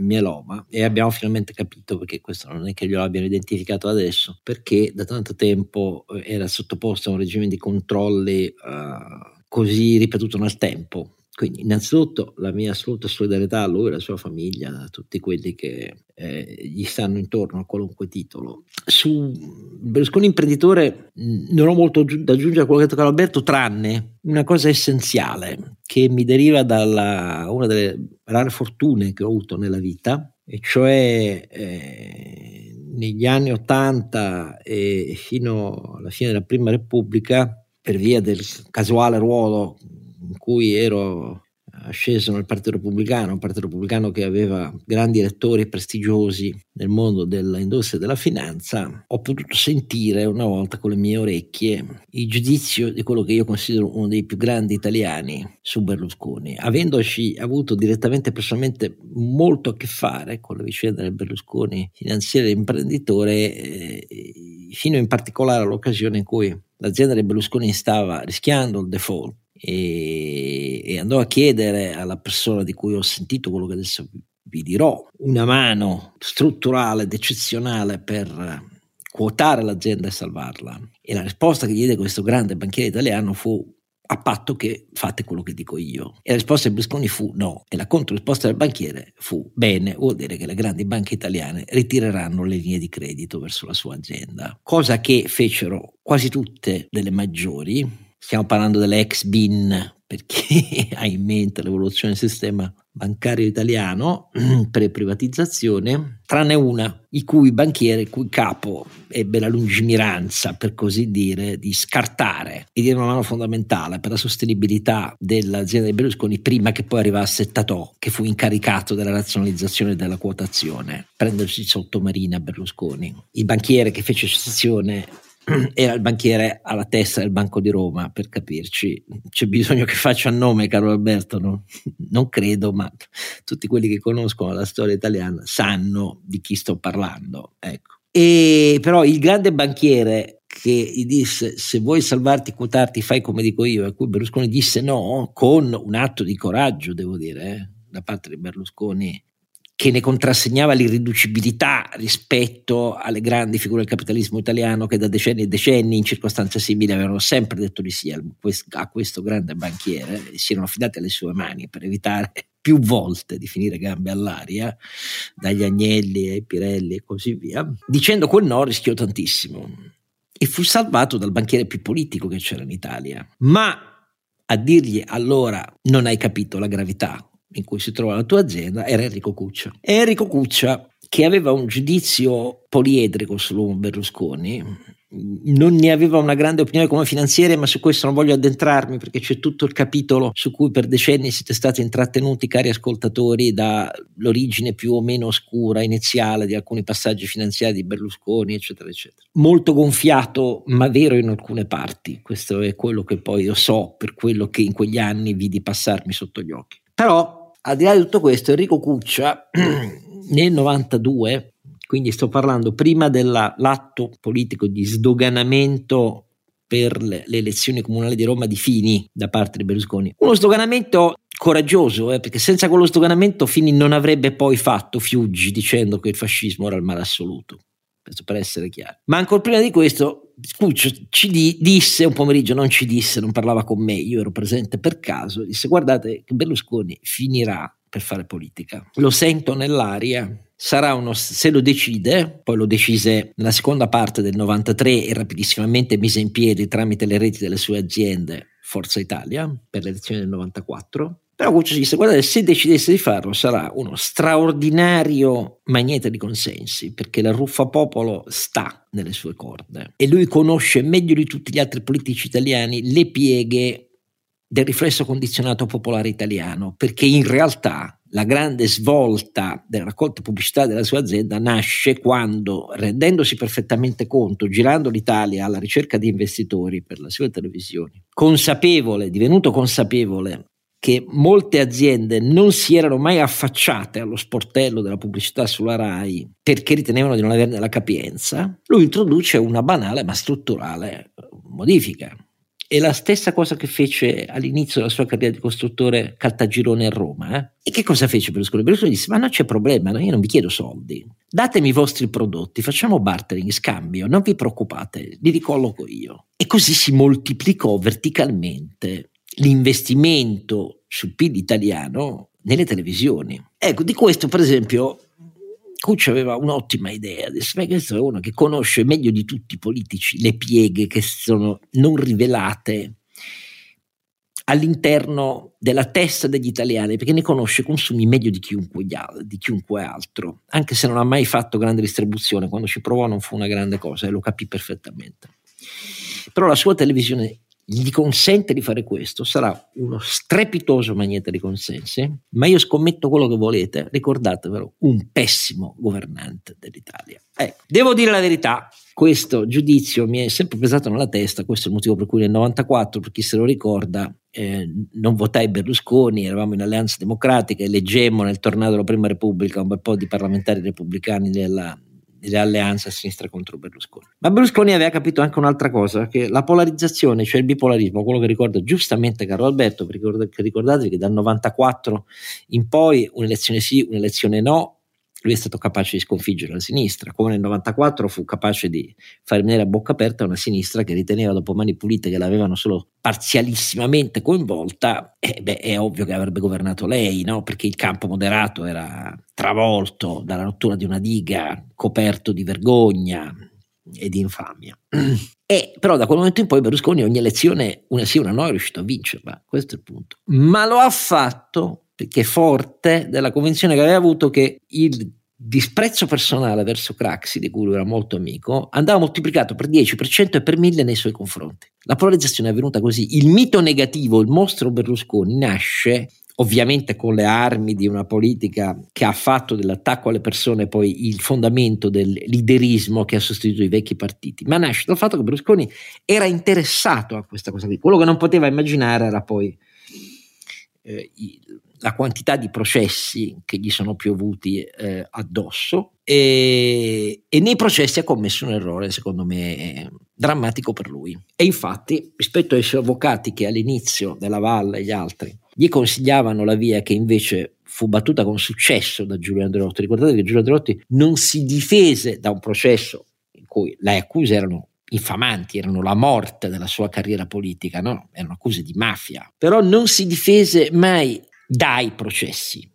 [0.00, 4.92] mieloma e abbiamo finalmente capito perché questo non è che glielo abbiano identificato adesso perché
[4.94, 10.58] da tanto tempo eh, era sottoposto a un regime di controlli uh, così ripetuto nel
[10.58, 15.54] tempo quindi innanzitutto la mia assoluta solidarietà a lui, alla sua famiglia, a tutti quelli
[15.56, 18.62] che eh, gli stanno intorno a qualunque titolo.
[18.86, 19.32] Su
[19.80, 24.44] Berlusconi imprenditore non ho molto da aggiungere a quello che ha detto Alberto, tranne una
[24.44, 30.32] cosa essenziale che mi deriva da una delle rare fortune che ho avuto nella vita,
[30.44, 38.20] e cioè eh, negli anni Ottanta e fino alla fine della Prima Repubblica, per via
[38.20, 39.76] del casuale ruolo
[40.28, 41.44] in cui ero
[41.90, 47.98] sceso nel Partito Repubblicano, un Partito Repubblicano che aveva grandi elettori prestigiosi nel mondo dell'industria
[47.98, 53.02] e della finanza, ho potuto sentire una volta con le mie orecchie il giudizio di
[53.02, 56.56] quello che io considero uno dei più grandi italiani su Berlusconi.
[56.58, 62.50] Avendoci avuto direttamente e personalmente molto a che fare con la vicenda del Berlusconi finanziario
[62.50, 64.06] e imprenditore, eh,
[64.72, 69.34] fino in particolare all'occasione in cui l'azienda del Berlusconi stava rischiando il default
[69.66, 74.06] e, e andò a chiedere alla persona di cui ho sentito quello che adesso
[74.42, 78.62] vi dirò, una mano strutturale ed eccezionale per
[79.10, 80.78] quotare l'azienda e salvarla.
[81.00, 83.72] E la risposta che diede questo grande banchiere italiano fu
[84.06, 86.18] a patto che fate quello che dico io.
[86.20, 87.64] E la risposta di Berlusconi fu no.
[87.66, 92.44] E la controrisposta del banchiere fu bene, vuol dire che le grandi banche italiane ritireranno
[92.44, 94.58] le linee di credito verso la sua azienda.
[94.62, 101.04] Cosa che fecero quasi tutte delle maggiori, Stiamo parlando delle ex bin per chi ha
[101.04, 104.30] in mente l'evoluzione del sistema bancario italiano
[104.70, 111.58] pre-privatizzazione, tranne una, i cui banchieri, il cui capo ebbe la lungimiranza, per così dire,
[111.58, 116.84] di scartare e di una mano fondamentale per la sostenibilità dell'azienda di Berlusconi prima che
[116.84, 123.14] poi arrivasse Tatò, che fu incaricato della razionalizzazione della quotazione, prendersi sotto Marina Berlusconi.
[123.32, 125.06] Il banchiere che fece cessazione
[125.74, 129.04] era il banchiere alla testa del Banco di Roma, per capirci.
[129.28, 131.38] C'è bisogno che faccia nome, caro Alberto?
[131.38, 131.64] No?
[132.10, 132.90] Non credo, ma
[133.44, 137.54] tutti quelli che conoscono la storia italiana sanno di chi sto parlando.
[137.58, 137.92] Ecco.
[138.10, 143.64] E però il grande banchiere che gli disse se vuoi salvarti, quotarti, fai come dico
[143.64, 148.02] io, a cui Berlusconi disse no, con un atto di coraggio, devo dire, eh, da
[148.02, 149.20] parte di Berlusconi
[149.76, 155.46] che ne contrassegnava l'irriducibilità rispetto alle grandi figure del capitalismo italiano che da decenni e
[155.48, 160.52] decenni in circostanze simili avevano sempre detto di sì a questo grande banchiere e si
[160.52, 164.74] erano affidati alle sue mani per evitare più volte di finire gambe all'aria,
[165.34, 169.68] dagli Agnelli ai Pirelli e così via, dicendo quel no rischiò tantissimo
[170.32, 173.26] e fu salvato dal banchiere più politico che c'era in Italia.
[173.38, 173.76] Ma
[174.46, 178.86] a dirgli allora non hai capito la gravità in cui si trova la tua azienda
[178.86, 179.72] era Enrico Cuccia.
[179.80, 184.62] Enrico Cuccia, che aveva un giudizio poliedrico su Berlusconi,
[185.44, 189.20] non ne aveva una grande opinione come finanziere, ma su questo non voglio addentrarmi perché
[189.20, 194.94] c'è tutto il capitolo su cui per decenni siete stati intrattenuti, cari ascoltatori, dall'origine più
[194.94, 199.26] o meno oscura iniziale di alcuni passaggi finanziari di Berlusconi, eccetera, eccetera.
[199.34, 202.20] Molto gonfiato, ma vero in alcune parti.
[202.22, 206.12] Questo è quello che poi io so per quello che in quegli anni vidi passarmi
[206.12, 206.78] sotto gli occhi.
[206.94, 207.33] Però
[207.66, 209.48] al di là di tutto questo, Enrico Cuccia
[210.30, 211.54] nel 92,
[211.86, 216.26] quindi sto parlando prima dell'atto politico di sdoganamento
[216.66, 220.14] per le, le, elezioni comunali di Roma di Fini da parte di Berlusconi.
[220.18, 225.98] Uno sdoganamento coraggioso, eh, perché senza quello sdoganamento Fini non avrebbe poi fatto Fiuggi dicendo
[226.00, 227.58] che il fascismo era il male assoluto
[228.24, 228.98] per essere chiaro.
[229.04, 233.30] Ma ancora prima di questo, Scuccio ci di, disse un pomeriggio, non ci disse, non
[233.30, 238.24] parlava con me, io ero presente per caso, disse guardate che Berlusconi finirà per fare
[238.24, 238.84] politica.
[238.94, 244.34] Lo sento nell'aria, sarà uno, se lo decide, poi lo decise nella seconda parte del
[244.34, 249.84] 93 e rapidissimamente mise in piedi tramite le reti delle sue aziende Forza Italia per
[249.84, 255.60] le elezioni del 94, però Gucci disse, guardate, se decidesse di farlo sarà uno straordinario
[255.64, 259.94] magnete di consensi, perché la ruffa popolo sta nelle sue corde.
[259.96, 263.88] E lui conosce meglio di tutti gli altri politici italiani le pieghe
[264.46, 270.84] del riflesso condizionato popolare italiano, perché in realtà la grande svolta della raccolta pubblicità della
[270.84, 277.10] sua azienda nasce quando, rendendosi perfettamente conto, girando l'Italia alla ricerca di investitori per le
[277.10, 280.50] sue televisioni, consapevole, divenuto consapevole
[280.84, 286.74] che molte aziende non si erano mai affacciate allo sportello della pubblicità sulla RAI perché
[286.74, 292.14] ritenevano di non averne la capienza, lui introduce una banale ma strutturale modifica.
[292.68, 297.34] È la stessa cosa che fece all'inizio della sua carriera di costruttore Caltagirone a Roma.
[297.34, 297.50] Eh?
[297.62, 298.62] E che cosa fece Berlusconi?
[298.62, 301.06] Berlusconi disse: Ma non c'è problema, io non vi chiedo soldi.
[301.30, 306.26] Datemi i vostri prodotti, facciamo bartering, scambio, non vi preoccupate, li ricolloco io.
[306.36, 313.42] E così si moltiplicò verticalmente l'investimento sul PIL italiano nelle televisioni.
[313.58, 314.98] Ecco, di questo per esempio
[315.80, 320.34] Cucci aveva un'ottima idea, questo è uno che conosce meglio di tutti i politici le
[320.34, 323.00] pieghe che sono non rivelate
[324.44, 328.84] all'interno della testa degli italiani, perché ne conosce consumi meglio di chiunque,
[329.22, 333.20] di chiunque, altro, anche se non ha mai fatto grande distribuzione, quando ci provò non
[333.20, 335.28] fu una grande cosa e lo capì perfettamente.
[336.32, 342.10] Però la sua televisione gli consente di fare questo, sarà uno strepitoso magnete di consensi,
[342.30, 347.20] ma io scommetto quello che volete, ricordatevelo, un pessimo governante dell'Italia.
[347.36, 351.68] Ecco, devo dire la verità, questo giudizio mi è sempre pesato nella testa, questo è
[351.68, 356.26] il motivo per cui nel 94, per chi se lo ricorda, eh, non votai Berlusconi,
[356.26, 360.06] eravamo in alleanza democratica e leggemmo nel tornado della Prima Repubblica un bel po' di
[360.06, 361.76] parlamentari repubblicani della,
[362.28, 364.06] dell'alleanza a sinistra contro Berlusconi.
[364.18, 368.26] Ma Berlusconi aveva capito anche un'altra cosa, che la polarizzazione, cioè il bipolarismo, quello che
[368.26, 372.06] ricorda giustamente Carlo Alberto, perché ricordate che dal 94
[372.48, 374.78] in poi un'elezione sì, un'elezione no,
[375.24, 379.40] lui è stato capace di sconfiggere la sinistra, come nel 94 fu capace di far
[379.42, 384.20] venire a bocca aperta una sinistra che riteneva dopo mani pulite che l'avevano solo parzialissimamente
[384.20, 387.42] coinvolta, e beh, è ovvio che avrebbe governato lei, no?
[387.42, 393.34] perché il campo moderato era travolto dalla rottura di una diga, coperto di vergogna
[393.94, 394.78] e di infamia.
[395.46, 398.50] E però da quel momento in poi Berlusconi ogni elezione, una sì una no, è
[398.50, 400.16] riuscito a vincerla, questo è il punto.
[400.28, 406.62] Ma lo ha fatto perché forte della convinzione che aveva avuto che il disprezzo personale
[406.62, 410.42] verso Craxi, di cui lui era molto amico, andava moltiplicato per 10, per 100 e
[410.42, 411.66] per 1000 nei suoi confronti.
[411.82, 413.16] La polarizzazione è avvenuta così.
[413.16, 419.04] Il mito negativo, il mostro Berlusconi, nasce ovviamente con le armi di una politica che
[419.04, 423.94] ha fatto dell'attacco alle persone poi il fondamento del liderismo che ha sostituito i vecchi
[423.94, 425.70] partiti, ma nasce dal fatto che Berlusconi
[426.04, 427.78] era interessato a questa cosa qui.
[427.78, 429.56] Quello che non poteva immaginare era poi
[430.82, 431.10] eh,
[431.84, 435.92] la quantità di processi che gli sono piovuti eh, addosso.
[436.02, 441.16] E, e, nei processi ha commesso un errore secondo me drammatico per lui.
[441.36, 446.42] E infatti rispetto ai suoi avvocati che all'inizio della Valle e gli altri gli consigliavano
[446.42, 449.82] la via che invece fu battuta con successo da Giulio Andreotti.
[449.82, 454.68] Ricordate che Giulio Andreotti non si difese da un processo in cui le accuse erano
[454.88, 458.08] infamanti, erano la morte della sua carriera politica, no?
[458.12, 462.70] erano accuse di mafia, però non si difese mai dai processi,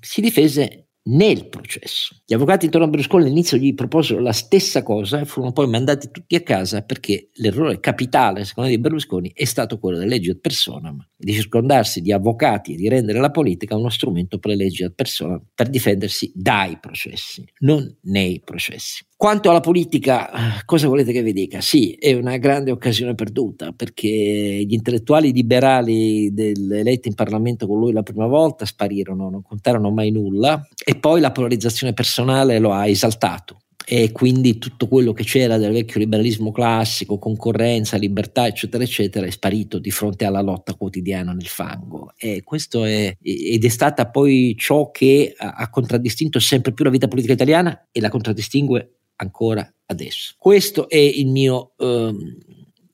[0.00, 2.22] si difese nel processo.
[2.28, 6.10] Gli avvocati intorno a Berlusconi all'inizio gli proposero la stessa cosa e furono poi mandati
[6.10, 10.30] tutti a casa perché l'errore capitale, secondo me, di Berlusconi è stato quello delle leggi
[10.30, 14.56] ad personam, di circondarsi di avvocati e di rendere la politica uno strumento per le
[14.56, 19.04] leggi ad personam per difendersi dai processi, non nei processi.
[19.16, 20.28] Quanto alla politica,
[20.66, 21.60] cosa volete che vi dica?
[21.62, 27.92] Sì, è una grande occasione perduta perché gli intellettuali liberali eletti in Parlamento con lui
[27.92, 32.86] la prima volta sparirono, non contarono mai nulla e poi la polarizzazione personale lo ha
[32.86, 39.26] esaltato e quindi tutto quello che c'era del vecchio liberalismo classico, concorrenza, libertà, eccetera, eccetera,
[39.26, 42.12] è sparito di fronte alla lotta quotidiana nel fango.
[42.16, 47.06] E questo è, ed è stata poi ciò che ha contraddistinto sempre più la vita
[47.06, 50.34] politica italiana e la contraddistingue ancora adesso.
[50.36, 52.38] Questo è il mio ehm,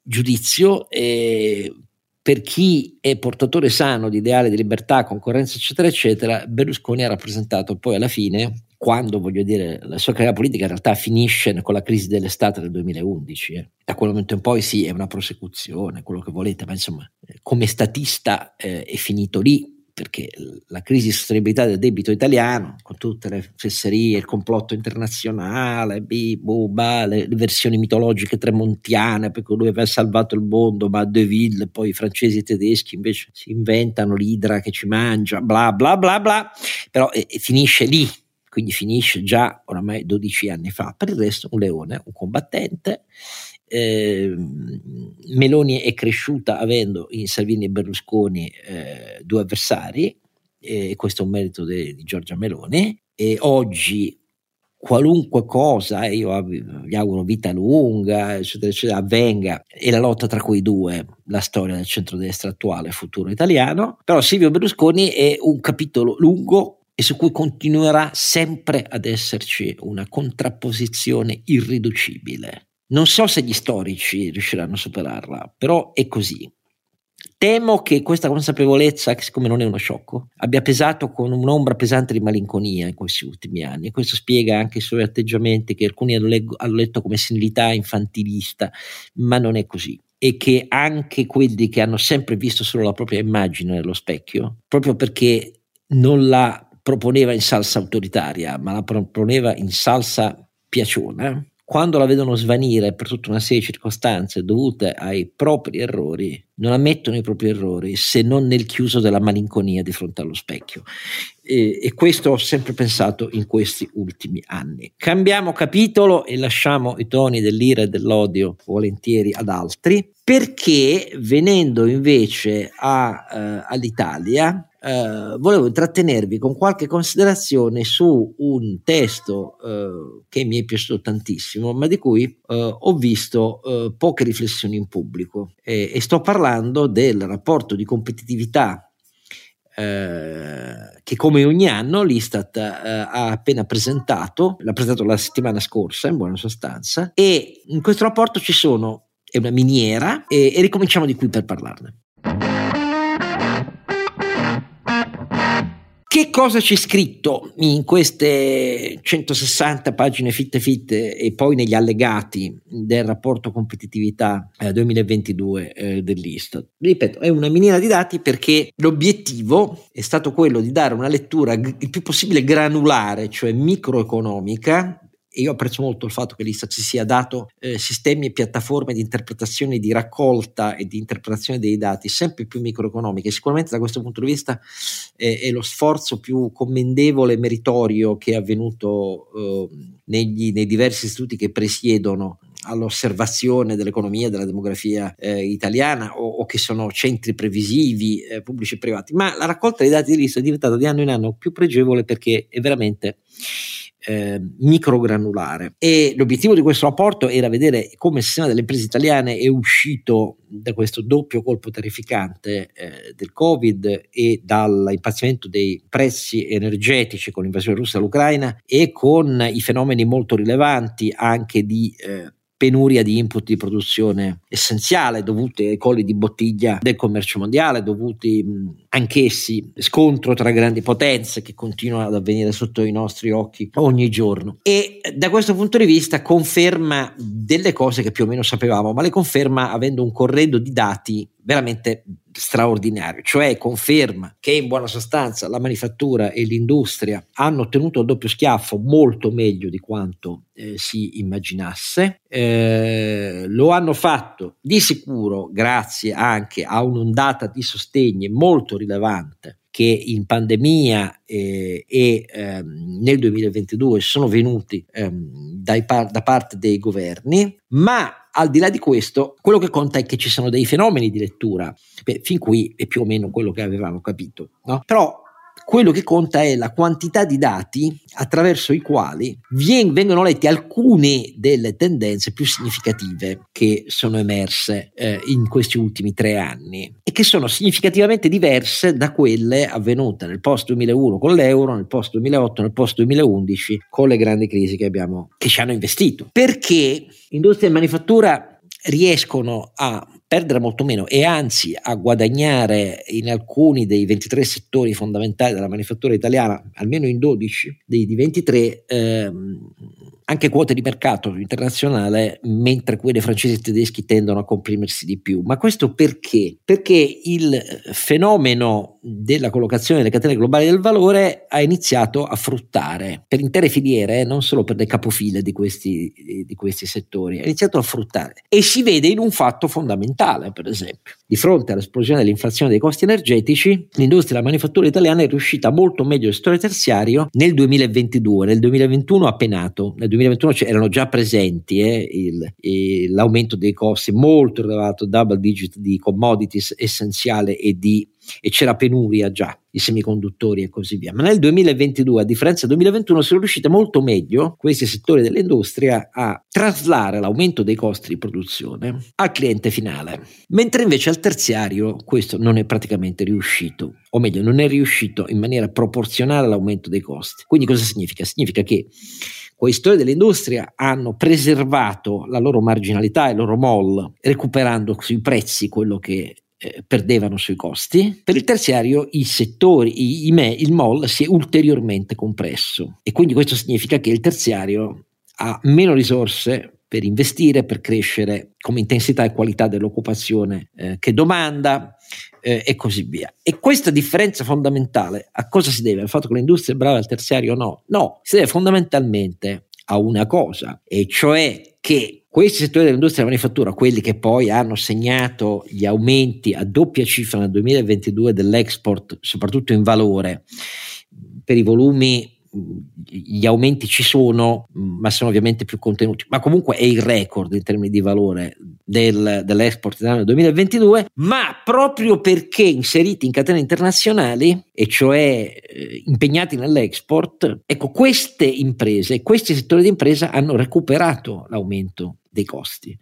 [0.03, 0.91] giudizio.
[0.91, 1.75] E
[2.21, 7.77] per chi è portatore sano di ideali di libertà, concorrenza, eccetera, eccetera, Berlusconi ha rappresentato
[7.77, 11.83] poi alla fine, quando voglio dire la sua carriera politica in realtà finisce con la
[11.83, 13.53] crisi dell'estate del 2011.
[13.53, 13.71] Eh.
[13.85, 17.09] Da quel momento in poi sì, è una prosecuzione, quello che volete, ma insomma,
[17.43, 20.31] come statista eh, è finito lì perché
[20.67, 27.07] la crisi di sostenibilità del debito italiano, con tutte le fesserie, il complotto internazionale, buba,
[27.07, 31.69] le, le, versioni mitologiche tremontiane, per cui lui aveva salvato il mondo, ma De Ville,
[31.69, 35.97] poi i francesi e i tedeschi invece si inventano l'idra che ci mangia, bla bla
[35.97, 36.51] bla bla,
[36.91, 38.09] però e, e finisce lì,
[38.53, 40.95] quindi finisce già oramai 12 anni fa.
[40.95, 43.05] Per il resto un leone, un combattente,
[43.65, 44.31] eh,
[45.29, 50.15] Meloni è cresciuta avendo in Salvini e Berlusconi eh, due avversari,
[50.61, 54.21] e questo è un merito de, di Giorgia Meloni, e oggi
[54.77, 60.43] qualunque cosa, e io gli auguro vita lunga, eccetera, eccetera, avvenga, e la lotta tra
[60.43, 65.59] quei due, la storia del centrodestra attuale e futuro italiano, però Silvio Berlusconi è un
[65.61, 73.43] capitolo lungo e su cui continuerà sempre ad esserci una contrapposizione irriducibile non so se
[73.43, 76.51] gli storici riusciranno a superarla, però è così.
[77.39, 82.13] Temo che questa consapevolezza, che siccome non è uno sciocco, abbia pesato con un'ombra pesante
[82.13, 83.87] di malinconia in questi ultimi anni.
[83.87, 88.71] E questo spiega anche i suoi atteggiamenti, che alcuni hanno, letto come senilità infantilista,
[89.15, 89.99] ma non è così.
[90.19, 94.95] E che anche quelli che hanno sempre visto solo la propria immagine nello specchio, proprio
[94.95, 95.63] perché
[95.95, 100.37] non la proponeva in salsa autoritaria, ma la proponeva in salsa
[100.69, 106.45] piaciona, quando la vedono svanire per tutta una serie di circostanze dovute ai propri errori,
[106.57, 110.83] non ammettono i propri errori se non nel chiuso della malinconia di fronte allo specchio.
[111.41, 114.93] E, e, questo ho sempre pensato in questi ultimi anni.
[114.99, 122.71] Cambiamo capitolo e lasciamo i toni dell'ira e dell'odio volentieri ad altri, perché venendo invece
[122.77, 130.59] a, uh, all'Italia, Uh, volevo intrattenervi con qualche considerazione su un testo uh, che mi
[130.59, 133.61] è piaciuto tantissimo, ma di cui uh, ho visto
[133.97, 135.53] poche riflessioni in pubblico.
[135.63, 138.89] E, e, sto parlando del rapporto di competitività
[139.75, 146.37] che come ogni anno l'Istat ha appena presentato, l'ha presentato la settimana scorsa in buona
[146.37, 151.31] sostanza, e in questo rapporto ci sono, è una miniera, e, e ricominciamo di qui
[151.31, 152.02] per parlarne.
[156.13, 163.07] Che cosa c'è scritto in queste 160 pagine fitte fitte e poi negli allegati del
[163.07, 166.67] rapporto competitività eh, 2022 eh, dell'Istat?
[166.77, 171.55] Ripeto, è una miniera di dati perché l'obiettivo è stato quello di dare una lettura
[171.55, 175.02] il più possibile granulare, cioè microeconomica,
[175.35, 179.01] io apprezzo molto il fatto che l'Istat si sia dato eh, sistemi e piattaforme di
[179.01, 183.31] interpretazione, di raccolta e di interpretazione dei dati sempre più microeconomiche.
[183.31, 184.61] Sicuramente da questo punto di vista
[185.17, 189.69] eh, è lo sforzo più commendevole e meritorio che è avvenuto eh,
[190.05, 196.59] negli, nei diversi istituti che presiedono all'osservazione dell'economia della demografia eh, italiana o, o, che
[196.59, 200.43] sono centri previsivi eh, pubblici e privati, ma la raccolta dei dati di lista è
[200.43, 203.19] diventata di anno in anno più pregevole perché è veramente
[204.05, 205.75] eh, microgranulare.
[205.79, 210.39] E l'obiettivo di questo rapporto era vedere come il sistema delle imprese italiane è uscito
[210.47, 217.79] da questo doppio colpo terrificante eh, del covid e dall'impazzimento dei prezzi energetici con l'invasione
[217.79, 223.57] russa all'Ucraina e con i fenomeni molto rilevanti anche di eh, penuria di input di
[223.57, 228.45] produzione essenziale dovuti ai colli di bottiglia del commercio mondiale, dovuti
[228.91, 234.59] anch'essi scontro tra grandi potenze che continua ad avvenire sotto i nostri occhi ogni giorno.
[234.63, 239.03] E da questo punto di vista conferma delle cose che più o meno sapevamo, ma
[239.03, 245.49] le conferma avendo un corredo di dati veramente straordinario, cioè conferma che in buona sostanza
[245.49, 251.19] la manifattura e l'industria hanno ottenuto il doppio schiaffo molto meglio di quanto eh, si
[251.19, 259.62] immaginasse, eh, lo hanno fatto di sicuro grazie anche a un'ondata di sostegni molto rilevante
[259.73, 266.79] che in pandemia eh, e ehm, nel 2022 sono venuti ehm, par- da parte dei
[266.79, 270.67] governi, ma al di là di questo, quello che conta è che ci sono dei
[270.67, 274.83] fenomeni di lettura, Beh, fin qui è più o meno quello che avevamo capito, no?
[274.85, 275.22] però
[275.65, 281.77] quello che conta è la quantità di dati attraverso i quali vengono letti alcune delle
[281.77, 287.47] tendenze più significative che sono emerse eh, in questi ultimi tre anni e che sono
[287.47, 292.97] significativamente diverse da quelle avvenute nel post 2001 con l'euro, nel post 2008, nel post
[292.97, 296.29] 2011 con le grandi crisi che, abbiamo, che ci hanno investito.
[296.33, 303.85] Perché industria e manifattura riescono a perdere molto meno e anzi a guadagnare in alcuni
[303.85, 309.75] dei 23 settori fondamentali della manifattura italiana, almeno in 12 dei 23, ehm,
[310.25, 315.43] anche quote di mercato internazionale, mentre quelle francesi e tedeschi tendono a comprimersi di più.
[315.45, 316.57] Ma questo perché?
[316.65, 323.41] Perché il fenomeno della collocazione delle catene globali del valore ha iniziato a fruttare per
[323.41, 326.13] intere filiere, non solo per le capofile di questi,
[326.47, 330.69] di questi settori, ha iniziato a fruttare e si vede in un fatto fondamentale, per
[330.69, 331.15] esempio.
[331.27, 336.29] Di fronte all'esplosione dell'inflazione dei costi energetici, l'industria della manifattura italiana è riuscita molto meglio
[336.29, 342.09] il settore terziario nel 2022, nel 2021 ha penato, nel 2021 erano già presenti eh,
[342.09, 348.07] il, il, l'aumento dei costi molto elevato, double digit di commodities essenziale e di
[348.41, 351.13] e c'era penuria già di semiconduttori e così via.
[351.15, 356.45] Ma nel 2022, a differenza del 2021, sono riusciti molto meglio questi settori dell'industria a
[356.49, 362.59] traslare l'aumento dei costi di produzione al cliente finale, mentre invece al terziario questo non
[362.59, 367.45] è praticamente riuscito, o meglio, non è riuscito in maniera proporzionale all'aumento dei costi.
[367.47, 368.25] Quindi cosa significa?
[368.25, 368.89] Significa che
[369.57, 375.69] quei settori dell'industria hanno preservato la loro marginalità e il loro moll, recuperando sui prezzi
[375.69, 378.21] quello che eh, perdevano sui costi.
[378.23, 383.11] Per il terziario i settori, i, i me, il MOL si è ulteriormente compresso e
[383.11, 389.25] quindi questo significa che il terziario ha meno risorse per investire, per crescere come intensità
[389.25, 391.97] e qualità dell'occupazione eh, che domanda
[392.41, 393.33] eh, e così via.
[393.43, 396.03] E questa differenza fondamentale a cosa si deve?
[396.03, 397.83] Al fatto che l'industria è brava al terziario o no?
[397.87, 403.75] No, si deve fondamentalmente a una cosa, e cioè che questi settori dell'industria della manifattura,
[403.75, 409.83] quelli che poi hanno segnato gli aumenti a doppia cifra nel 2022 dell'export, soprattutto in
[409.83, 410.45] valore,
[411.45, 412.42] per i volumi
[413.05, 417.63] gli aumenti ci sono, ma sono ovviamente più contenuti, ma comunque è il record in
[417.63, 424.87] termini di valore del, dell'export nel 2022, ma proprio perché inseriti in catene internazionali, e
[424.87, 432.45] cioè eh, impegnati nell'export, ecco, queste imprese, questi settori di impresa hanno recuperato l'aumento dei
[432.45, 432.99] costi.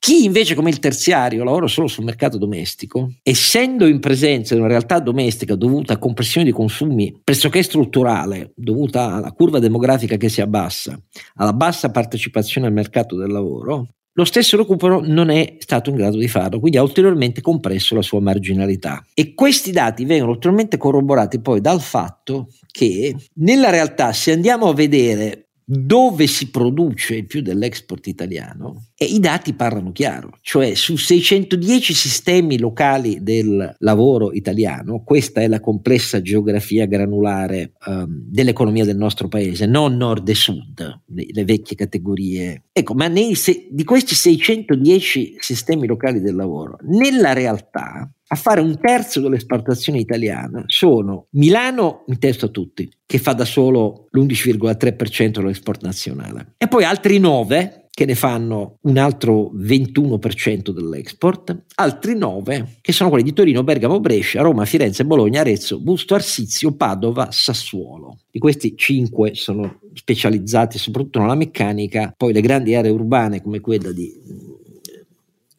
[0.00, 4.70] Chi invece come il terziario lavora solo sul mercato domestico, essendo in presenza di una
[4.70, 10.40] realtà domestica dovuta a compressione di consumi pressoché strutturale, dovuta alla curva demografica che si
[10.40, 10.98] abbassa,
[11.34, 16.16] alla bassa partecipazione al mercato del lavoro, lo stesso recupero non è stato in grado
[16.16, 19.04] di farlo, quindi ha ulteriormente compresso la sua marginalità.
[19.12, 24.74] E questi dati vengono ulteriormente corroborati poi dal fatto che nella realtà, se andiamo a
[24.74, 31.94] vedere dove si produce più dell'export italiano e i dati parlano chiaro, cioè su 610
[31.94, 39.28] sistemi locali del lavoro italiano, questa è la complessa geografia granulare um, dell'economia del nostro
[39.28, 42.64] paese, non nord e sud, le, le vecchie categorie.
[42.72, 48.60] Ecco, ma nei, se, di questi 610 sistemi locali del lavoro, nella realtà a fare
[48.60, 55.30] un terzo dell'esportazione italiana sono Milano in testa a tutti, che fa da solo l'11,3%
[55.30, 62.78] dell'export nazionale, e poi altri 9 che ne fanno un altro 21% dell'export, altri 9
[62.80, 68.20] che sono quelli di Torino, Bergamo, Brescia, Roma, Firenze, Bologna, Arezzo, Busto, Arsizio, Padova, Sassuolo.
[68.30, 73.90] Di questi 5 sono specializzati soprattutto nella meccanica, poi le grandi aree urbane come quella
[73.90, 74.14] di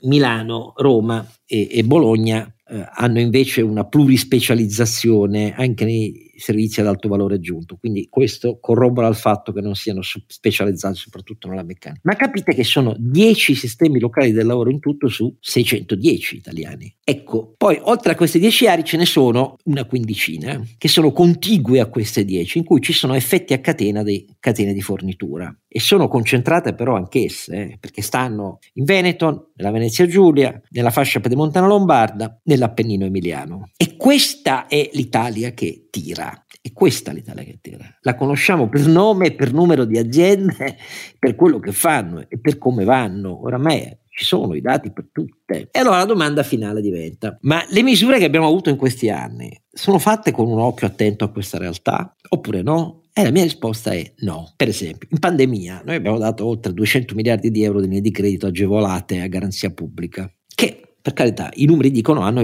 [0.04, 2.52] Milano, Roma e, e Bologna
[2.94, 9.16] hanno invece una plurispecializzazione anche nei servizi ad alto valore aggiunto, quindi questo corrobora il
[9.16, 12.02] fatto che non siano specializzati soprattutto nella meccanica.
[12.04, 16.94] Ma capite che sono 10 sistemi locali del lavoro in tutto su 610 italiani.
[17.04, 21.80] Ecco, poi oltre a queste 10 aree ce ne sono una quindicina che sono contigue
[21.80, 25.80] a queste 10, in cui ci sono effetti a catena di catene di fornitura e
[25.80, 31.68] sono concentrate però anch'esse, eh, perché stanno in Veneto, nella Venezia Giulia, nella fascia pedemontana
[31.68, 33.70] lombarda, nella dell'Appennino emiliano.
[33.78, 36.31] E questa è l'Italia che tira.
[36.64, 37.84] E questa è l'Italia che tira.
[38.02, 40.78] La conosciamo per nome e per numero di aziende,
[41.18, 43.44] per quello che fanno e per come vanno.
[43.44, 45.70] Oramai ci sono i dati per tutte.
[45.72, 49.52] E allora la domanda finale diventa: ma le misure che abbiamo avuto in questi anni
[49.72, 53.02] sono fatte con un occhio attento a questa realtà oppure no?
[53.14, 54.54] E la mia risposta è no.
[54.56, 58.12] Per esempio, in pandemia noi abbiamo dato oltre 200 miliardi di euro di linee di
[58.12, 62.42] credito agevolate a garanzia pubblica, che per carità, i numeri dicono hanno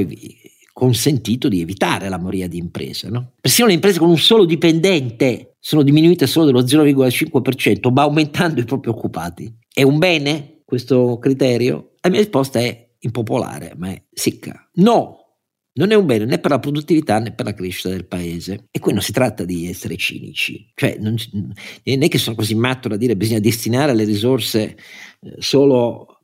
[0.77, 3.09] consentito di evitare la moria di imprese.
[3.09, 3.31] No?
[3.41, 8.63] Persino le imprese con un solo dipendente sono diminuite solo dello 0,5%, ma aumentando i
[8.63, 9.51] propri occupati.
[9.73, 11.93] È un bene questo criterio?
[12.01, 14.69] La mia risposta è impopolare, ma è secca.
[14.73, 15.17] No,
[15.73, 18.67] non è un bene né per la produttività né per la crescita del paese.
[18.69, 22.53] E qui non si tratta di essere cinici, cioè non, non è che sono così
[22.53, 24.77] matto da dire che bisogna destinare le risorse
[25.21, 26.16] eh, solo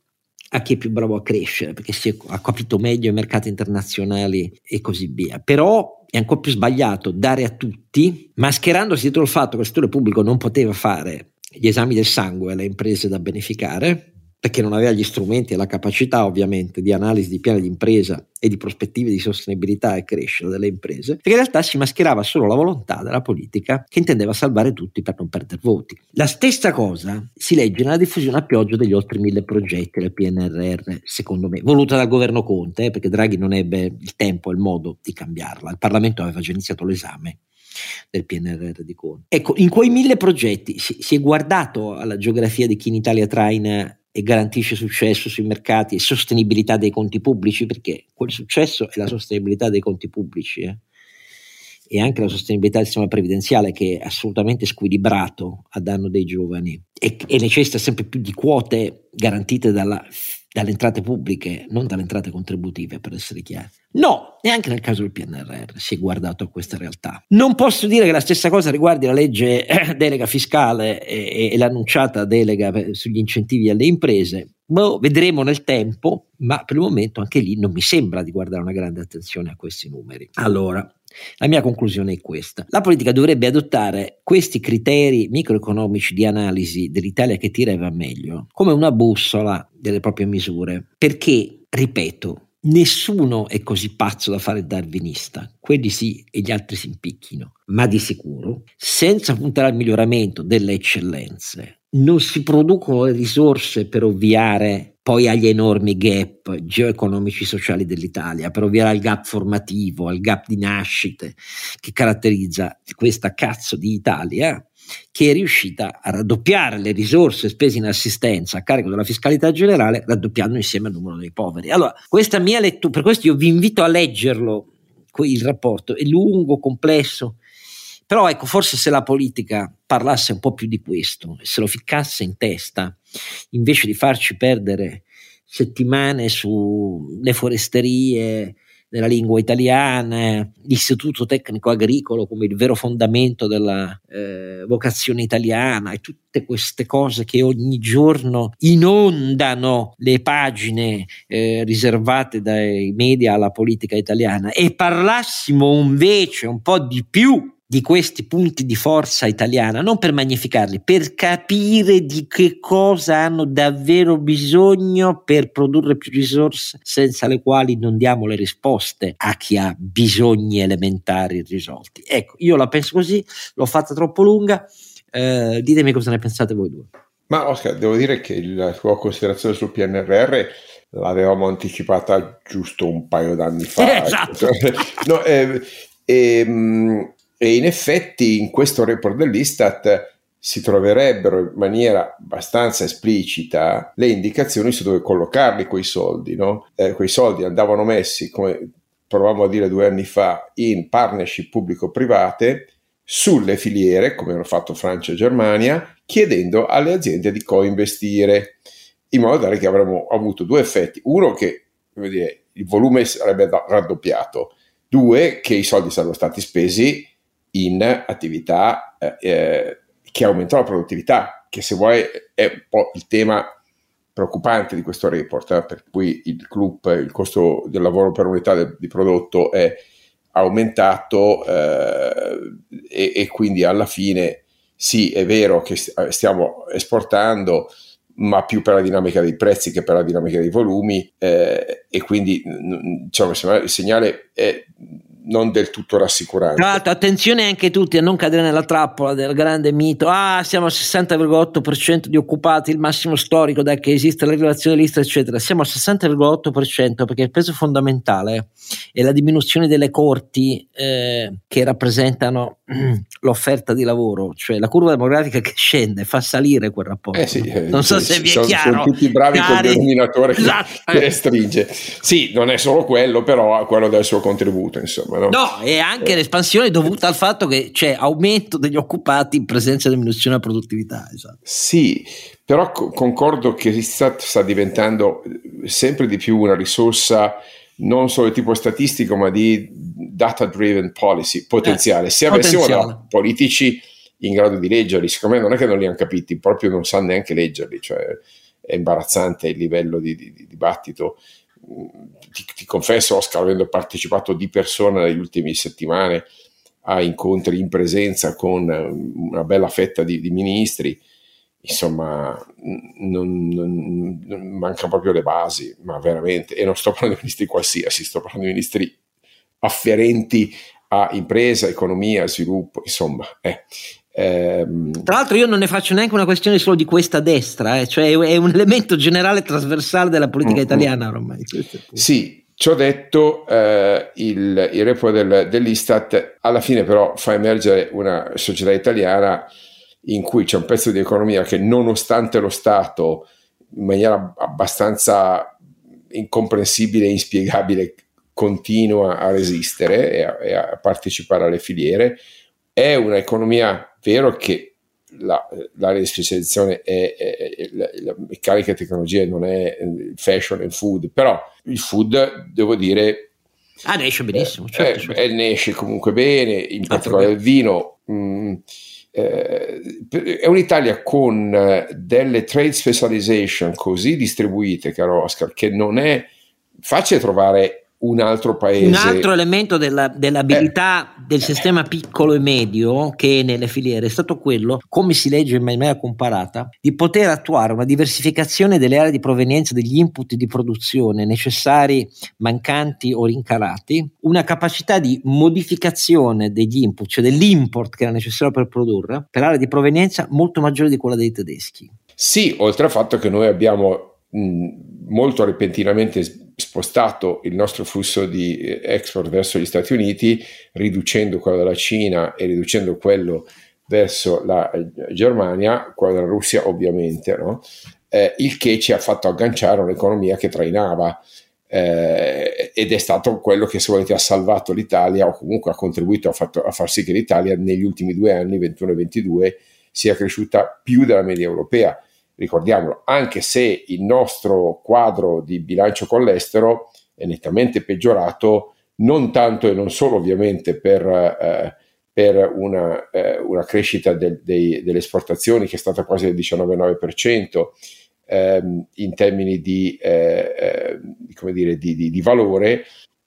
[0.54, 4.56] a chi è più bravo a crescere, perché si ha capito meglio i mercati internazionali
[4.62, 5.40] e così via.
[5.40, 9.88] Però è ancora più sbagliato dare a tutti, mascherandosi dietro il fatto che il settore
[9.88, 14.13] pubblico non poteva fare gli esami del sangue alle imprese da beneficare,
[14.44, 18.22] perché non aveva gli strumenti e la capacità ovviamente di analisi di piani di impresa
[18.38, 22.46] e di prospettive di sostenibilità e crescita delle imprese, perché in realtà si mascherava solo
[22.46, 25.98] la volontà della politica che intendeva salvare tutti per non perdere voti.
[26.10, 30.98] La stessa cosa si legge nella diffusione a pioggia degli oltre mille progetti del PNRR,
[31.04, 34.60] secondo me, voluta dal governo Conte, eh, perché Draghi non ebbe il tempo e il
[34.60, 35.70] modo di cambiarla.
[35.70, 37.38] Il Parlamento aveva già iniziato l'esame
[38.10, 39.24] del PNRR di Conte.
[39.34, 43.26] Ecco, in quei mille progetti si, si è guardato alla geografia di chi in Italia
[43.26, 48.92] traina e garantisce successo sui mercati e sostenibilità dei conti pubblici, perché quel successo è
[48.94, 50.78] la sostenibilità dei conti pubblici eh?
[51.88, 56.80] e anche la sostenibilità del sistema previdenziale che è assolutamente squilibrato a danno dei giovani
[56.96, 60.00] e, e necessita sempre più di quote garantite dalla
[60.54, 63.68] dalle entrate pubbliche, non dalle entrate contributive, per essere chiari.
[63.94, 67.24] No, neanche nel caso del PNRR si è guardato a questa realtà.
[67.30, 71.58] Non posso dire che la stessa cosa riguardi la legge eh, delega fiscale e, e
[71.58, 74.54] l'annunciata delega sugli incentivi alle imprese.
[74.64, 78.62] Boh, vedremo nel tempo, ma per il momento anche lì non mi sembra di guardare
[78.62, 80.30] una grande attenzione a questi numeri.
[80.34, 80.88] Allora,
[81.36, 82.66] la mia conclusione è questa.
[82.68, 88.46] La politica dovrebbe adottare questi criteri microeconomici di analisi dell'Italia che tira e va meglio
[88.52, 94.66] come una bussola delle proprie misure, perché, ripeto, Nessuno è così pazzo da fare il
[94.66, 100.42] darwinista, quelli sì e gli altri si impicchino, ma di sicuro, senza puntare al miglioramento
[100.42, 107.84] delle eccellenze, non si producono le risorse per ovviare poi agli enormi gap geoeconomici sociali
[107.84, 111.34] dell'Italia, per ovviare al gap formativo, al gap di nascite
[111.78, 114.66] che caratterizza questa cazzo di Italia,
[115.12, 120.02] che è riuscita a raddoppiare le risorse spese in assistenza a carico della fiscalità generale,
[120.06, 121.70] raddoppiando insieme il numero dei poveri.
[121.70, 124.68] Allora, questa mia lettura, per questo io vi invito a leggerlo,
[125.18, 127.36] il rapporto, è lungo, complesso,
[128.06, 132.24] però ecco, forse se la politica parlasse un po' più di questo se lo ficcasse
[132.24, 132.96] in testa,
[133.50, 135.04] invece di farci perdere
[135.44, 138.54] settimane sulle foresterie,
[138.94, 145.98] della lingua italiana, l'istituto tecnico agricolo come il vero fondamento della eh, vocazione italiana e
[145.98, 153.96] tutte queste cose che ogni giorno inondano le pagine eh, riservate dai media alla politica
[153.96, 159.98] italiana e parlassimo invece un po' di più di questi punti di forza italiana, non
[159.98, 167.26] per magnificarli, per capire di che cosa hanno davvero bisogno per produrre più risorse senza
[167.26, 172.04] le quali non diamo le risposte a chi ha bisogni elementari risolti.
[172.06, 174.64] Ecco, io la penso così, l'ho fatta troppo lunga,
[175.10, 176.84] eh, ditemi cosa ne pensate voi due.
[177.26, 180.46] Ma Oscar, devo dire che la tua considerazione sul PNRR
[180.90, 183.82] l'avevamo anticipata giusto un paio d'anni fa.
[184.04, 184.46] Esatto.
[185.10, 185.60] no, eh,
[186.04, 187.14] e,
[187.44, 194.72] e, in effetti in questo report dell'Istat si troverebbero in maniera abbastanza esplicita le indicazioni
[194.72, 196.36] su dove collocarli quei soldi.
[196.36, 196.68] No?
[196.74, 198.70] Eh, quei soldi andavano messi, come
[199.06, 202.68] provavamo a dire due anni fa, in partnership pubblico-private
[203.02, 208.58] sulle filiere, come hanno fatto Francia e Germania, chiedendo alle aziende di co-investire,
[209.10, 211.00] in modo tale che avremmo avuto due effetti.
[211.04, 214.56] Uno, che dire, il volume sarebbe raddoppiato,
[214.88, 217.12] due, che i soldi sarebbero stati spesi
[217.54, 222.02] in attività eh, eh, che aumentano la produttività, che se vuoi
[222.34, 223.44] è un po' il tema
[224.12, 228.54] preoccupante di questo report, eh, per cui il club, il costo del lavoro per unità
[228.54, 229.74] de, di prodotto è
[230.32, 232.38] aumentato eh,
[232.88, 234.42] e, e, quindi alla fine
[234.74, 237.68] sì è vero che stiamo esportando
[238.16, 242.02] ma più per la dinamica dei prezzi che per la dinamica dei volumi eh, e
[242.02, 242.42] quindi
[243.04, 244.64] diciamo, il segnale è
[245.26, 246.56] non del tutto rassicurante.
[246.56, 250.66] Tra l'altro, attenzione anche tutti a non cadere nella trappola del grande mito: ah, siamo
[250.66, 255.38] al 60,8% di occupati, il massimo storico da che esiste la rilevazione dell'Istra, eccetera.
[255.38, 258.48] Siamo al 60,8% perché il peso fondamentale
[258.92, 262.58] è la diminuzione delle corti eh, che rappresentano
[263.20, 267.20] l'offerta di lavoro, cioè la curva demografica che scende fa salire quel rapporto.
[267.20, 268.70] Eh sì, non so sì, se vi è sono, chiaro.
[268.70, 269.68] Sono tutti bravi Cari.
[269.68, 270.68] col denominatore Esatto.
[270.84, 271.68] che, che restringe.
[271.70, 275.13] Sì, non è solo quello, però ha quello del suo contributo, insomma.
[275.18, 276.14] No, no e anche eh.
[276.16, 281.08] l'espansione dovuta al fatto che c'è aumento degli occupati in presenza di diminuzione della produttività.
[281.12, 281.38] Esatto.
[281.42, 282.04] Sì,
[282.44, 285.22] però co- concordo che l'Istat sta diventando
[285.64, 287.36] sempre di più una risorsa
[287.76, 292.08] non solo di tipo statistico, ma di data driven policy potenziale.
[292.08, 293.80] Eh, Se avessimo da politici
[294.18, 296.84] in grado di leggerli, secondo me non è che non li hanno capiti, proprio non
[296.84, 298.06] sanno neanche leggerli, cioè
[298.60, 301.18] è imbarazzante il livello di, di, di dibattito.
[302.32, 306.24] Ti, ti, confesso, Oscar, avendo partecipato di persona negli ultimi settimane
[306.86, 311.00] a incontri in presenza con una bella fetta di, di ministri,
[311.60, 312.38] insomma,
[312.98, 317.46] non, non, non mancano proprio le basi, ma veramente, e non sto parlando di ministri
[317.46, 318.98] qualsiasi, sto parlando di ministri
[319.60, 320.54] afferenti
[320.88, 323.24] a impresa, economia, sviluppo, insomma.
[323.40, 323.64] Eh.
[324.16, 325.02] Ehm.
[325.02, 328.10] Tra l'altro io non ne faccio neanche una questione solo di questa destra, eh, cioè
[328.10, 330.64] è un elemento generale trasversale della politica mm-hmm.
[330.64, 331.38] italiana ormai.
[331.92, 338.30] Sì, ciò detto, eh, il, il report del, dell'Istat alla fine però fa emergere una
[338.36, 339.44] società italiana
[340.06, 343.26] in cui c'è un pezzo di economia che nonostante lo Stato
[343.76, 345.56] in maniera abbastanza
[346.10, 347.94] incomprensibile e inspiegabile
[348.32, 352.16] continua a resistere e a, e a partecipare alle filiere,
[352.72, 354.74] è un'economia vero che
[355.18, 355.46] la,
[355.76, 359.76] l'area di specializzazione è, è, è la, la, meccanica e tecnologia non è
[360.16, 363.30] fashion e food, però il food devo dire
[363.82, 364.68] Ah, ne esce benissimo.
[364.68, 365.20] Certo, eh, certo.
[365.20, 367.98] Eh, ne esce comunque bene, in particolare il vino.
[368.04, 368.54] Mh, mm,
[369.10, 369.80] eh,
[370.40, 376.24] è un'Italia con eh, delle trade specialization così distribuite, caro Oscar, che non è
[376.80, 378.86] facile trovare un altro paese.
[378.86, 384.10] Un altro elemento della, dell'abilità eh, del sistema piccolo e medio che nelle filiere è
[384.10, 389.10] stato quello, come si legge in maniera comparata, di poter attuare una diversificazione delle aree
[389.10, 392.06] di provenienza degli input di produzione necessari,
[392.38, 398.68] mancanti o rincalati, una capacità di modificazione degli input, cioè dell'import che era necessario per
[398.68, 401.90] produrre, per aree di provenienza molto maggiore di quella dei tedeschi.
[402.14, 404.68] Sì, oltre al fatto che noi abbiamo mh,
[405.08, 410.42] molto repentinamente spostato il nostro flusso di eh, export verso gli Stati Uniti,
[410.72, 413.46] riducendo quello della Cina e riducendo quello
[413.86, 417.60] verso la eh, Germania, quello della Russia ovviamente, no?
[418.08, 421.20] eh, il che ci ha fatto agganciare un'economia che trainava
[421.66, 426.28] eh, ed è stato quello che se volete ha salvato l'Italia o comunque ha contribuito
[426.28, 429.58] a, fatto, a far sì che l'Italia negli ultimi due anni, 21 e 22,
[429.90, 431.98] sia cresciuta più della media europea
[432.36, 439.68] ricordiamolo, anche se il nostro quadro di bilancio con l'estero è nettamente peggiorato, non tanto
[439.68, 441.76] e non solo ovviamente per, eh,
[442.12, 447.64] per una, eh, una, crescita del, dei, delle esportazioni che è stata quasi del 19,9%
[448.26, 452.84] ehm, in termini di, eh, eh dire, di, di, di valore,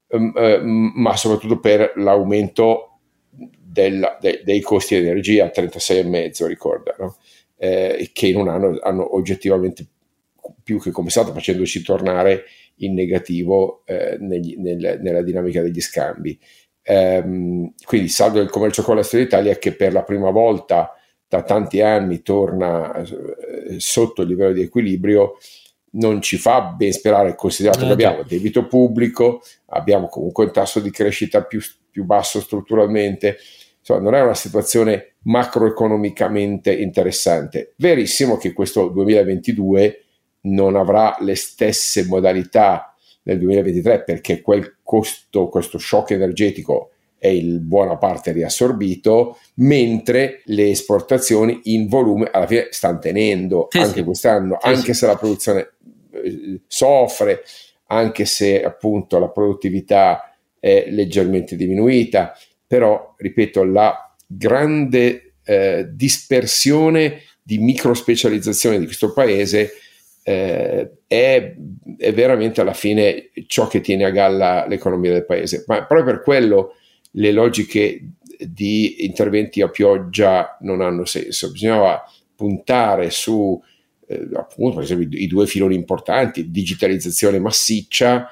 [0.07, 2.99] ehm, eh, ma soprattutto per l'aumento
[3.77, 7.17] della, de, dei costi di energia, 36,5 ricorda, no?
[7.57, 9.85] Eh, che in un anno hanno oggettivamente
[10.63, 12.43] più che compensato facendoci tornare
[12.77, 16.37] in negativo eh, negli, nel, nella dinamica degli scambi.
[16.83, 20.93] Ehm, quindi il saldo del commercio con l'estero d'Italia che per la prima volta
[21.27, 25.37] da tanti anni torna eh, sotto il livello di equilibrio
[25.91, 30.79] non ci fa ben sperare, considerato che eh, abbiamo debito pubblico, abbiamo comunque un tasso
[30.79, 33.37] di crescita più, più basso strutturalmente,
[33.87, 37.73] insomma non è una situazione macroeconomicamente interessante.
[37.77, 40.03] Verissimo che questo 2022
[40.41, 47.67] non avrà le stesse modalità nel 2023 perché quel costo, questo shock energetico è in
[47.67, 54.03] buona parte riassorbito, mentre le esportazioni in volume alla fine stanno tenendo sì, anche sì.
[54.03, 55.71] quest'anno, sì, anche se la produzione
[56.11, 57.41] eh, soffre,
[57.87, 62.33] anche se appunto la produttività è leggermente diminuita,
[62.67, 69.71] però ripeto, la grande eh, dispersione di microspecializzazione di questo paese
[70.23, 71.55] eh, è,
[71.97, 75.63] è, veramente alla fine ciò che tiene a galla l'economia del paese.
[75.67, 76.75] Ma proprio per quello
[77.11, 78.01] le logiche
[78.37, 81.51] di interventi a pioggia non hanno senso.
[81.51, 82.03] Bisognava
[82.35, 83.59] puntare su,
[84.05, 88.29] eh, appunto, per esempio, i due filoni importanti, digitalizzazione massiccia,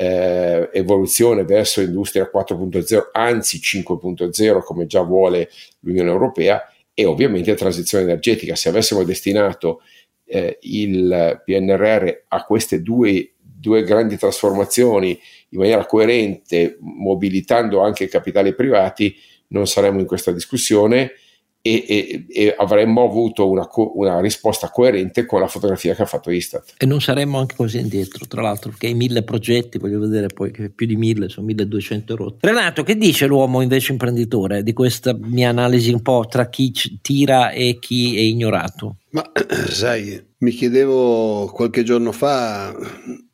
[0.00, 6.62] eh, evoluzione verso industria 4.0, anzi 5.0, come già vuole l'Unione Europea,
[6.94, 8.54] e ovviamente transizione energetica.
[8.54, 9.82] Se avessimo destinato
[10.24, 15.18] eh, il PNRR a queste due, due grandi trasformazioni
[15.50, 19.16] in maniera coerente, mobilitando anche capitali privati,
[19.48, 21.12] non saremmo in questa discussione
[21.60, 26.30] e, e, e avremmo avuto una, una, risposta coerente con la fotografia che ha fatto
[26.30, 26.74] Istat.
[26.78, 30.50] E non saremmo anche così indietro, tra l'altro, perché i mille progetti, voglio vedere poi
[30.50, 32.46] che più di mille, sono 1200 rotti.
[32.46, 37.50] Renato, che dice l'uomo invece imprenditore di questa mia analisi un po' tra chi tira
[37.50, 38.96] e chi è ignorato?
[39.10, 39.30] Ma
[39.68, 42.74] sai, mi chiedevo qualche giorno fa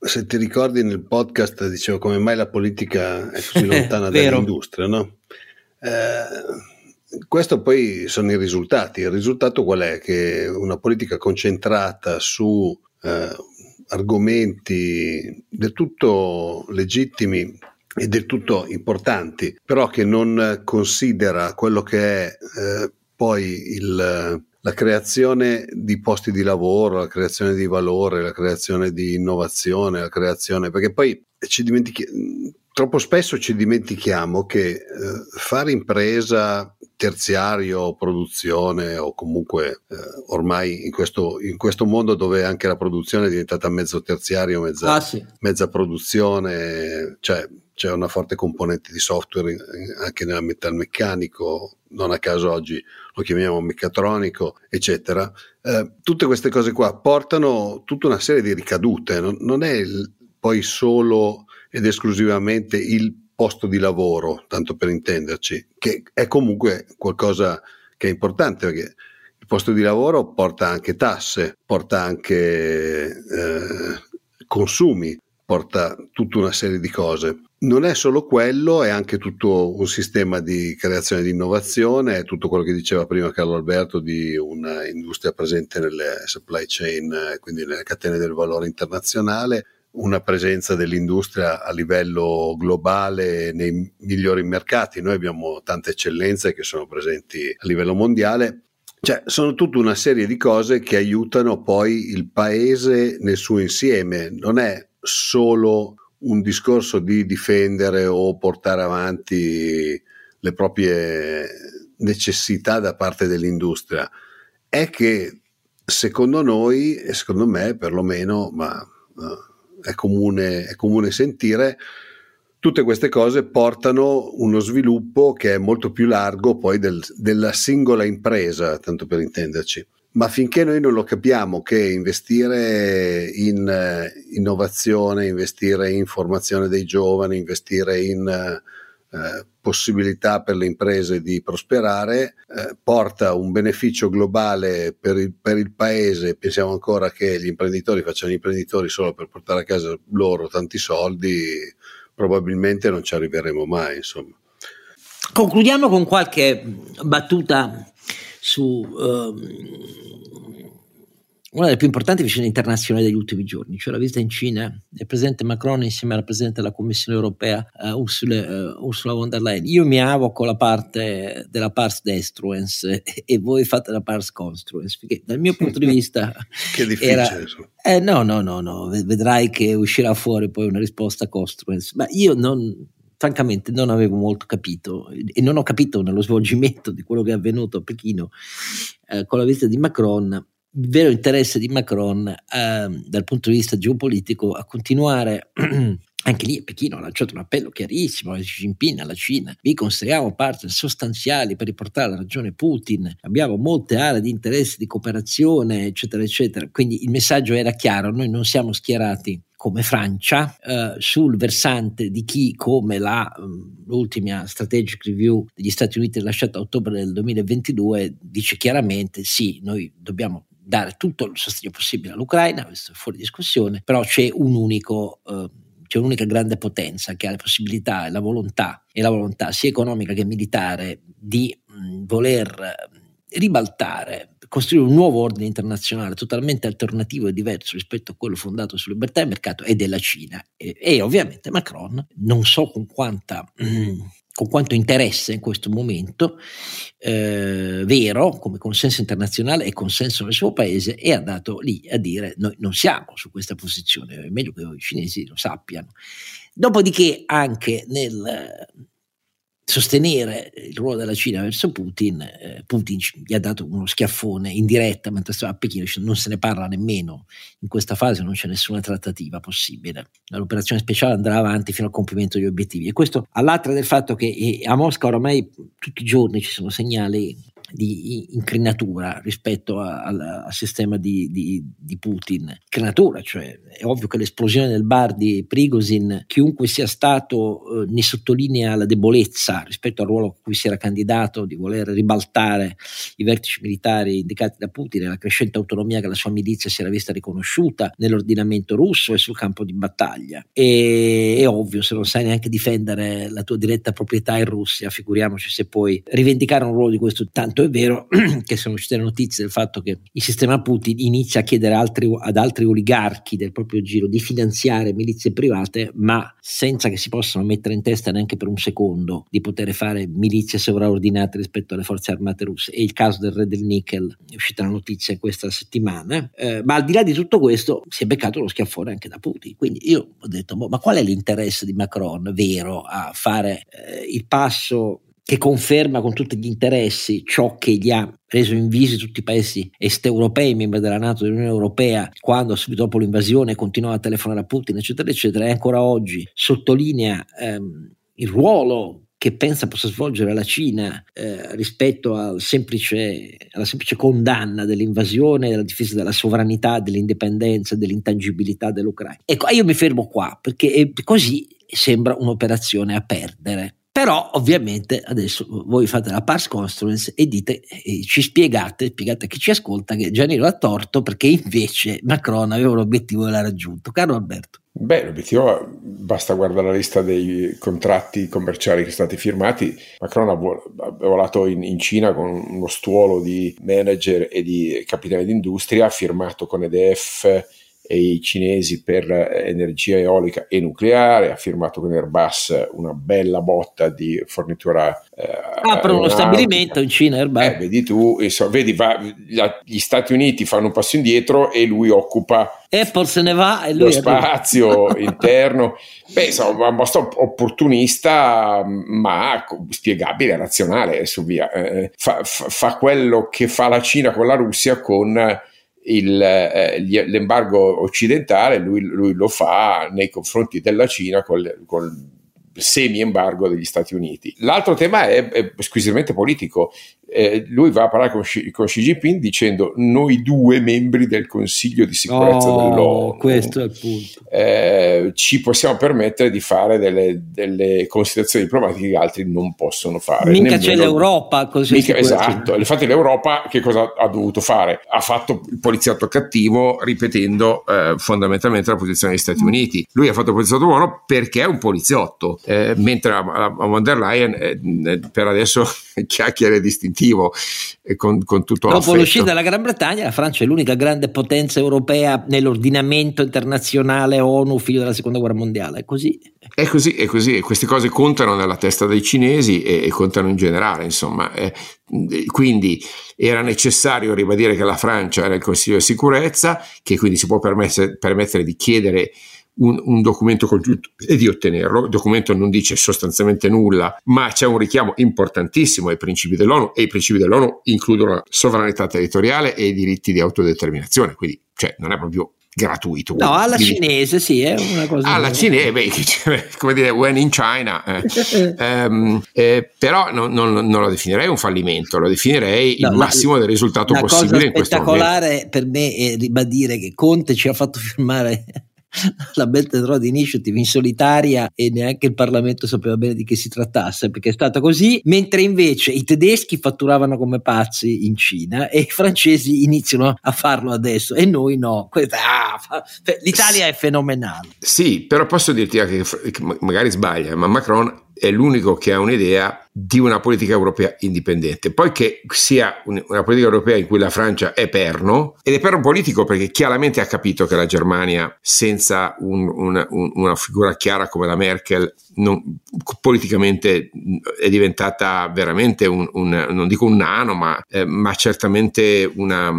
[0.01, 5.16] se ti ricordi nel podcast dicevo come mai la politica è così lontana dall'industria, no?
[5.81, 6.72] Eh,
[7.29, 9.01] questo poi sono i risultati.
[9.01, 9.99] Il risultato qual è?
[9.99, 13.37] Che una politica concentrata su eh,
[13.89, 17.59] argomenti del tutto legittimi
[17.97, 23.95] e del tutto importanti, però che non considera quello che è eh, poi il,
[24.61, 30.09] la creazione di posti di lavoro, la creazione di valore, la creazione di innovazione, la
[30.09, 34.83] creazione, perché poi ci dimentichiamo troppo spesso ci dimentichiamo che eh,
[35.31, 39.97] fare impresa terziario, produzione o comunque eh,
[40.28, 44.95] ormai in questo, in questo, mondo dove anche la produzione è diventata mezzo terziario, mezza,
[44.95, 45.24] ah, sì.
[45.40, 49.57] mezza produzione, cioè c'è una forte componente di software
[50.05, 52.82] anche nel metalmeccanico, non a caso oggi
[53.14, 55.30] lo chiamiamo meccatronico, eccetera.
[55.61, 60.12] Eh, tutte queste cose qua portano tutta una serie di ricadute, non, non è il,
[60.38, 67.61] poi solo ed esclusivamente il posto di lavoro, tanto per intenderci, che è comunque qualcosa
[67.97, 68.95] che è importante perché
[69.39, 73.64] il posto di lavoro porta anche tasse, porta anche eh,
[74.47, 77.41] consumi, porta tutta una serie di cose.
[77.59, 82.49] Non è solo quello, è anche tutto un sistema di creazione di innovazione, è tutto
[82.49, 88.18] quello che diceva prima Carlo Alberto di un'industria presente nelle supply chain, quindi nelle catene
[88.18, 95.01] del valore internazionale, una presenza dell'industria a livello globale nei migliori mercati.
[95.01, 98.62] Noi abbiamo tante eccellenze che sono presenti a livello mondiale.
[99.01, 104.30] Cioè, sono tutta una serie di cose che aiutano poi il paese nel suo insieme.
[104.30, 110.03] Non è solo un discorso di difendere o portare avanti
[110.40, 111.47] le proprie
[111.99, 114.11] necessità da parte dell'industria.
[114.68, 115.40] È che
[115.84, 118.82] secondo noi, e secondo me perlomeno, ma
[119.85, 121.76] è comune, è comune sentire,
[122.59, 128.05] tutte queste cose portano uno sviluppo che è molto più largo poi del, della singola
[128.05, 129.87] impresa, tanto per intenderci.
[130.12, 136.85] Ma finché noi non lo capiamo che investire in eh, innovazione, investire in formazione dei
[136.85, 138.62] giovani, investire in eh,
[139.61, 145.73] possibilità per le imprese di prosperare, eh, porta un beneficio globale per il, per il,
[145.73, 146.37] paese.
[146.37, 150.79] Pensiamo ancora che gli imprenditori facciano gli imprenditori solo per portare a casa loro tanti
[150.79, 151.35] soldi,
[152.15, 153.97] probabilmente non ci arriveremo mai.
[153.97, 154.35] Insomma.
[155.33, 156.62] Concludiamo con qualche
[157.03, 157.91] battuta
[158.39, 159.35] su uh,
[161.55, 165.07] una delle più importanti vicende internazionali degli ultimi giorni, cioè la visita in Cina del
[165.07, 169.64] presidente Macron insieme al presidente della Commissione europea uh, Ursula, uh, Ursula, von der Leyen.
[169.66, 174.98] Io mi avoco la parte della pars destruens e, e voi fate la pars construens,
[174.98, 176.32] perché dal mio punto di vista...
[176.74, 177.12] che difficile.
[177.12, 177.28] Era,
[177.84, 182.34] eh, no, no, no, no, vedrai che uscirà fuori poi una risposta construens, ma io
[182.34, 187.30] non francamente non avevo molto capito e non ho capito nello svolgimento di quello che
[187.30, 188.30] è avvenuto a Pechino
[189.07, 190.44] eh, con la visita di Macron
[190.75, 195.51] vero interesse di Macron eh, dal punto di vista geopolitico a continuare
[196.25, 199.55] anche lì Pechino ha lanciato un appello chiarissimo a Xi Jinping, alla Cina.
[199.61, 203.14] Vi consideriamo partner sostanziali per riportare la ragione Putin.
[203.20, 206.68] Abbiamo molte aree di interesse, di cooperazione, eccetera, eccetera.
[206.70, 212.25] Quindi il messaggio era chiaro: noi non siamo schierati come Francia, eh, sul versante di
[212.25, 218.16] chi, come la, mm, l'ultima strategic review degli Stati Uniti rilasciata a ottobre del 2022,
[218.20, 223.83] dice chiaramente sì, noi dobbiamo dare tutto il sostegno possibile all'Ucraina, questo è fuori discussione,
[223.85, 225.21] però c'è un unico...
[225.27, 225.51] Eh,
[225.87, 229.69] c'è un'unica grande potenza che ha la possibilità e la volontà, e la volontà sia
[229.69, 232.75] economica che militare di mh, voler
[233.29, 238.91] ribaltare, costruire un nuovo ordine internazionale totalmente alternativo e diverso rispetto a quello fondato su
[238.91, 240.43] libertà e mercato è della Cina.
[240.57, 243.97] E, e ovviamente Macron, non so con quanta mh,
[244.35, 246.39] con quanto interesse in questo momento
[246.99, 251.99] eh, vero come consenso internazionale e consenso nel suo paese e ha dato lì a
[251.99, 255.93] dire noi non siamo su questa posizione, è meglio che i cinesi lo sappiano.
[256.53, 258.66] Dopodiché anche nel
[259.65, 264.67] sostenere il ruolo della Cina verso Putin, eh, Putin gli ha dato uno schiaffone in
[264.67, 267.25] diretta mentre stava a Pechino, non se ne parla nemmeno,
[267.61, 272.39] in questa fase non c'è nessuna trattativa possibile, l'operazione speciale andrà avanti fino al compimento
[272.39, 272.89] degli obiettivi.
[272.89, 276.69] E questo all'altro del fatto che eh, a Mosca oramai tutti i giorni ci sono
[276.69, 277.37] segnali
[277.73, 282.55] di incrinatura rispetto al sistema di, di, di, Putin.
[282.65, 288.03] Incrinatura, cioè è ovvio che l'esplosione del bar di Prigozhin, chiunque sia stato, eh, ne
[288.03, 292.77] sottolinea la debolezza rispetto al ruolo a cui si era candidato di voler ribaltare
[293.17, 296.83] i vertici militari indicati da Putin e la crescente autonomia che la sua milizia si
[296.83, 300.45] era vista riconosciuta nell'ordinamento russo e sul campo di battaglia.
[300.53, 305.49] E, è ovvio, se non sai neanche difendere la tua diretta proprietà in Russia, figuriamoci
[305.51, 308.09] se puoi rivendicare un ruolo di questo tanto è vero
[308.44, 312.11] che sono uscite le notizie del fatto che il sistema Putin inizia a chiedere altri,
[312.18, 317.44] ad altri oligarchi del proprio giro di finanziare milizie private, ma senza che si possano
[317.44, 322.12] mettere in testa neanche per un secondo di poter fare milizie sovraordinate rispetto alle forze
[322.12, 322.72] armate russe.
[322.72, 326.30] E il caso del re del nickel è uscita la notizia questa settimana.
[326.34, 329.18] Eh, ma al di là di tutto questo si è beccato lo schiaffone anche da
[329.18, 329.57] Putin.
[329.57, 334.26] Quindi io ho detto, ma qual è l'interesse di Macron vero a fare eh, il
[334.26, 339.22] passo che conferma con tutti gli interessi ciò che gli ha reso invisi tutti i
[339.22, 344.01] paesi est europei, membri della Nato e dell'Unione Europea, quando subito dopo l'invasione continuava a
[344.01, 349.89] telefonare a Putin, eccetera, eccetera, e ancora oggi sottolinea ehm, il ruolo che pensa possa
[349.89, 356.81] svolgere la Cina eh, rispetto al semplice, alla semplice condanna dell'invasione, della difesa della sovranità,
[356.81, 359.20] dell'indipendenza, dell'intangibilità dell'Ucraina.
[359.25, 363.77] Ecco, io mi fermo qua perché così sembra un'operazione a perdere.
[363.97, 369.28] Però ovviamente adesso voi fate la pars construence e dite, e ci spiegate, spiegate a
[369.28, 373.92] chi ci ascolta che Gianino ha torto perché invece Macron aveva l'obiettivo e l'ha raggiunto.
[373.92, 374.62] Caro Alberto.
[374.72, 379.76] Beh, l'obiettivo basta guardare la lista dei contratti commerciali che sono stati firmati.
[380.01, 385.86] Macron ha volato in, in Cina con uno stuolo di manager e di capitani d'industria,
[385.86, 392.68] ha firmato con EDF i cinesi per energia eolica e nucleare, ha firmato con Airbus
[392.72, 395.03] una bella botta di fornitura.
[395.14, 395.28] Eh,
[395.62, 397.43] Apre uno stabilimento in Cina, Airbus.
[397.43, 398.99] Eh, vedi tu, insomma, vedi, va,
[399.64, 403.72] gli Stati Uniti fanno un passo indietro e lui occupa Apple se ne va e
[403.72, 405.76] lui lo spazio interno.
[406.12, 411.51] Beh, insomma, un posto opportunista, ma spiegabile, razionale, e su via.
[411.53, 415.41] Eh, fa, fa, fa quello che fa la Cina con la Russia con
[415.85, 421.93] il, eh, l'embargo occidentale, lui, lui, lo fa nei confronti della Cina col, col
[422.55, 424.34] semi-embargo degli Stati Uniti.
[424.38, 426.72] L'altro tema è, è squisitamente politico.
[427.07, 431.26] Eh, lui va a parlare con Xi, con Xi, Jinping dicendo noi due membri del
[431.26, 434.30] Consiglio di sicurezza oh, dell'ONU questo è il punto.
[434.30, 440.30] Eh, ci possiamo permettere di fare delle, delle, considerazioni diplomatiche che altri non possono fare
[440.30, 442.57] mica c'è l'Europa così mica, esatto.
[442.57, 444.80] Infatti l'Europa che cosa ha dovuto fare?
[444.94, 449.46] ha fatto il poliziotto cattivo ripetendo eh, fondamentalmente la posizione degli Stati mm.
[449.46, 449.86] Uniti.
[449.92, 453.82] Lui ha fatto il poliziotto buono perché è un poliziotto eh, mentre a, a von
[453.82, 455.64] der Leyen eh, per adesso
[456.07, 457.32] chiacchiere distintive preventivo
[457.82, 458.97] eh, con, con tutto Dopo l'affetto.
[458.97, 464.80] l'uscita della Gran Bretagna, la Francia è l'unica grande potenza europea nell'ordinamento internazionale ONU, figlio
[464.80, 465.80] della seconda guerra mondiale.
[465.80, 466.18] È così.
[466.55, 470.28] È così, è così, e queste cose contano nella testa dei cinesi e, e contano
[470.28, 471.32] in generale, insomma.
[471.32, 471.53] Eh,
[472.26, 472.82] quindi
[473.16, 477.38] era necessario ribadire che la Francia era il Consiglio di sicurezza, che quindi si può
[477.38, 479.11] permettere, permettere di chiedere
[479.57, 481.84] un, un, documento congiunto e di ottenerlo.
[481.84, 486.82] Il documento non dice sostanzialmente nulla, ma c'è un richiamo importantissimo ai principi dell'ONU e
[486.82, 491.92] i principi dell'ONU includono la sovranità territoriale e i diritti di autodeterminazione, quindi cioè, non
[491.92, 493.16] è proprio gratuito.
[493.18, 495.09] No, alla quindi, cinese sì, è una cosa.
[495.09, 497.82] Alla cinese, beh, come dire, when in China.
[497.84, 498.55] Eh.
[498.86, 503.38] um, eh, però non, non, non, lo definirei un fallimento, lo definirei no, il massimo
[503.38, 505.05] del risultato possibile in questo momento.
[505.05, 508.44] Spettacolare per me è ribadire che Conte ci ha fatto firmare
[509.34, 513.36] la Belt and Road Initiative in solitaria e neanche il Parlamento sapeva bene di che
[513.36, 518.68] si trattasse perché è stata così, mentre invece i tedeschi fatturavano come pazzi in Cina
[518.68, 521.88] e i francesi iniziano a farlo adesso e noi no.
[522.11, 522.82] Ah,
[523.22, 524.49] L'Italia è fenomenale.
[524.59, 529.64] Sì, però posso dirti anche che magari sbaglia, ma Macron è l'unico che ha un'idea
[529.77, 531.72] di una politica europea indipendente.
[531.72, 535.81] Poi che sia una politica europea in cui la Francia è perno, ed è perno
[535.81, 541.09] politico perché chiaramente ha capito che la Germania, senza un, una, un, una, figura chiara
[541.09, 542.59] come la Merkel, non,
[543.01, 543.91] politicamente
[544.41, 549.53] è diventata veramente un, un, non dico un nano, ma, eh, ma certamente una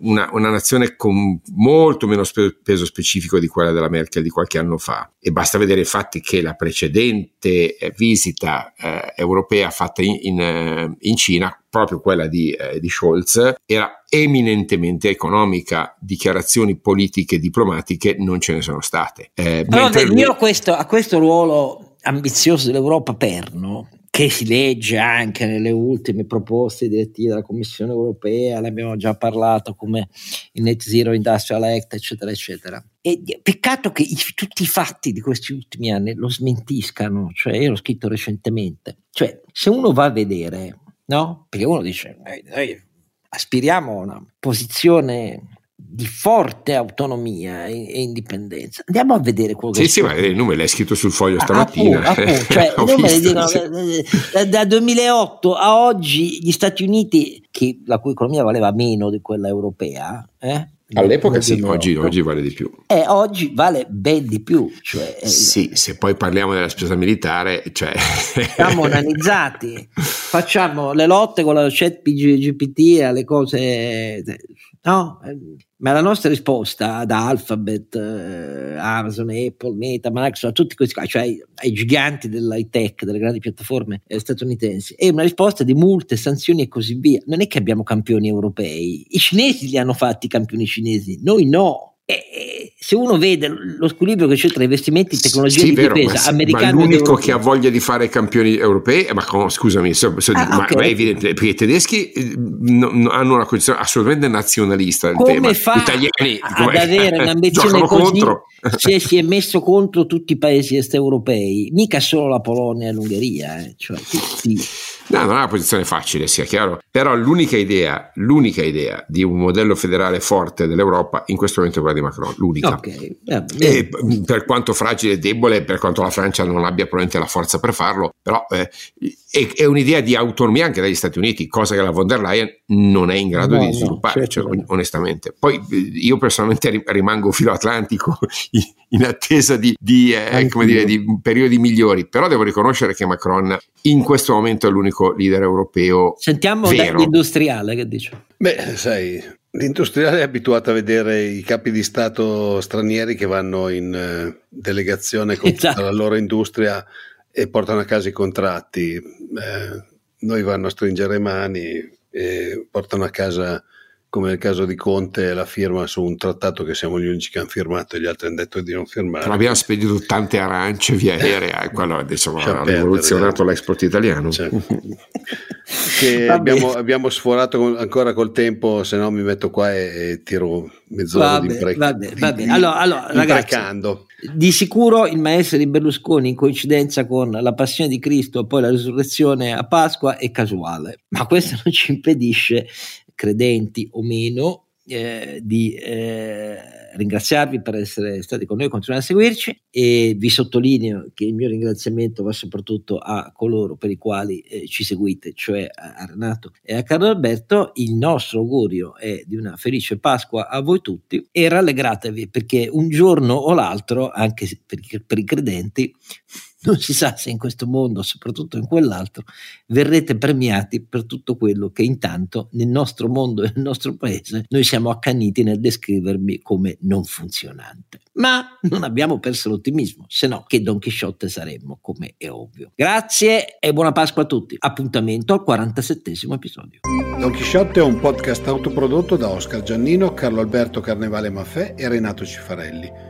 [0.00, 4.58] una, una, nazione con molto meno spe- peso specifico di quella della Merkel di qualche
[4.58, 5.10] anno fa.
[5.18, 9.39] E basta vedere infatti che la precedente visita eh, europea
[9.70, 15.96] fatta in, in, eh, in, Cina, proprio quella di, eh, di Scholz, era eminentemente economica,
[16.00, 19.30] dichiarazioni politiche e diplomatiche non ce ne sono state.
[19.34, 20.18] Eh, allora, lui...
[20.18, 26.88] io questo, a questo ruolo ambizioso dell'Europa perno che si legge anche nelle ultime proposte
[26.88, 30.08] direttive della Commissione europea, ne abbiamo già parlato come
[30.52, 32.84] il Net Zero Industrial Act, eccetera, eccetera.
[33.02, 37.70] E peccato che i, tutti i fatti di questi ultimi anni lo smentiscano, cioè io
[37.70, 41.46] l'ho scritto recentemente, cioè se uno va a vedere, no?
[41.48, 42.82] Perché uno dice, eh, noi
[43.30, 48.82] aspiriamo a una posizione di forte autonomia e, indipendenza.
[48.86, 51.42] Andiamo a vedere quello che Sì, sì, ma il numero l'hai scritto sul foglio ah,
[51.42, 52.02] stamattina.
[52.02, 53.46] Appunto, appunto, cioè, i numeri dicono
[54.32, 59.20] da, da 2008 a oggi gli Stati Uniti, che, la cui economia valeva meno di
[59.20, 62.70] quella europea, eh, All'epoca sì, oggi, oggi, vale di più.
[62.86, 64.70] Eh, oggi vale ben di più.
[64.80, 67.92] Cioè, eh, sì, se poi parliamo della spesa militare, cioè...
[68.56, 74.22] siamo analizzati, facciamo le lotte con la chat GPT alle cose
[74.84, 80.74] No, ehm, ma la nostra risposta ad Alphabet, eh, Amazon, Apple, Meta, Microsoft, a tutti
[80.74, 85.22] questi qua, cioè ai, ai giganti dell'high tech, delle grandi piattaforme eh, statunitensi, è una
[85.22, 87.20] risposta di multe, sanzioni e così via.
[87.26, 91.46] Non è che abbiamo campioni europei, i cinesi li hanno fatti i campioni cinesi, noi
[91.46, 91.89] no.
[92.10, 93.48] E, se uno vede
[93.78, 96.82] lo squilibrio che c'è tra investimenti in tecnologia sì, di vero, difesa ma, americani ma
[96.82, 100.56] l'unico che ha voglia di fare campioni europei ma con, scusami so, so, ah, ma,
[100.56, 100.76] okay.
[100.76, 105.34] ma, è evidente perché i tedeschi eh, no, no, hanno una condizione assolutamente nazionalista come
[105.34, 108.46] tema fa italiani ad avere un'ambizione così contro.
[108.76, 112.92] se si è messo contro tutti i paesi est europei mica solo la Polonia e
[112.92, 114.58] l'Ungheria eh, cioè tutti
[115.10, 119.38] No, non è una posizione facile, sia chiaro, però l'unica idea, l'unica idea di un
[119.38, 122.74] modello federale forte dell'Europa in questo momento è quella di Macron, l'unica.
[122.74, 123.18] Okay.
[123.58, 123.88] Eh,
[124.24, 127.74] per quanto fragile e debole, per quanto la Francia non abbia probabilmente la forza per
[127.74, 128.70] farlo, però eh,
[129.30, 132.48] è, è, un'idea di autonomia anche dagli Stati Uniti, cosa che la von der Leyen
[132.66, 134.50] non è in grado no, di sviluppare, no, certo.
[134.52, 135.34] cioè, onestamente.
[135.36, 138.16] Poi eh, io personalmente rimango filo atlantico
[138.92, 144.02] in attesa di, di, eh, dire, di periodi migliori, però devo riconoscere che Macron in
[144.02, 146.14] questo momento è l'unico leader europeo.
[146.18, 146.92] Sentiamo vero.
[146.92, 148.24] dall'industriale che dice.
[148.36, 149.22] Beh, sai,
[149.52, 155.36] l'industriale è abituato a vedere i capi di Stato stranieri che vanno in eh, delegazione
[155.36, 155.82] con esatto.
[155.82, 156.84] la loro industria
[157.30, 158.94] e portano a casa i contratti.
[158.94, 159.84] Eh,
[160.20, 163.62] noi vanno a stringere mani e portano a casa
[164.10, 167.38] come nel caso di Conte, la firma su un trattato che siamo gli unici che
[167.38, 169.22] hanno firmato e gli altri hanno detto di non firmare.
[169.22, 174.32] Però abbiamo spedito tante arance via aerea e quello diciamo, ha rivoluzionato l'export italiano.
[174.32, 174.50] Cioè,
[176.00, 180.68] che abbiamo, abbiamo, sforato ancora col tempo, se no mi metto qua e, e tiro
[180.88, 182.08] mezz'ora vabbè, di imprecando.
[182.18, 183.56] Vabbè, allora, allora ragazzi,
[184.34, 188.60] di sicuro il maestro di Berlusconi in coincidenza con la passione di Cristo e poi
[188.62, 192.66] la risurrezione a Pasqua è casuale, ma questo non ci impedisce
[193.20, 196.56] credenti o meno, eh, di eh,
[196.96, 201.48] ringraziarvi per essere stati con noi, continuare a seguirci e vi sottolineo che il mio
[201.48, 206.74] ringraziamento va soprattutto a coloro per i quali eh, ci seguite, cioè a Renato e
[206.74, 207.72] a Carlo Alberto.
[207.74, 212.88] Il nostro augurio è di una felice Pasqua a voi tutti e rallegratevi perché un
[212.88, 215.94] giorno o l'altro, anche per, per i credenti,
[216.62, 219.24] non si sa se in questo mondo, soprattutto in quell'altro,
[219.66, 224.64] verrete premiati per tutto quello che intanto nel nostro mondo e nel nostro paese noi
[224.64, 228.00] siamo accaniti nel descrivermi come non funzionante.
[228.14, 232.72] Ma non abbiamo perso l'ottimismo, se no che Don Chisciotte saremmo, come è ovvio.
[232.74, 234.56] Grazie e buona Pasqua a tutti.
[234.58, 236.80] Appuntamento al 47 episodio.
[237.18, 242.24] Don Chisciotte è un podcast autoprodotto da Oscar Giannino, Carlo Alberto Carnevale Maffè e Renato
[242.24, 243.09] Cifarelli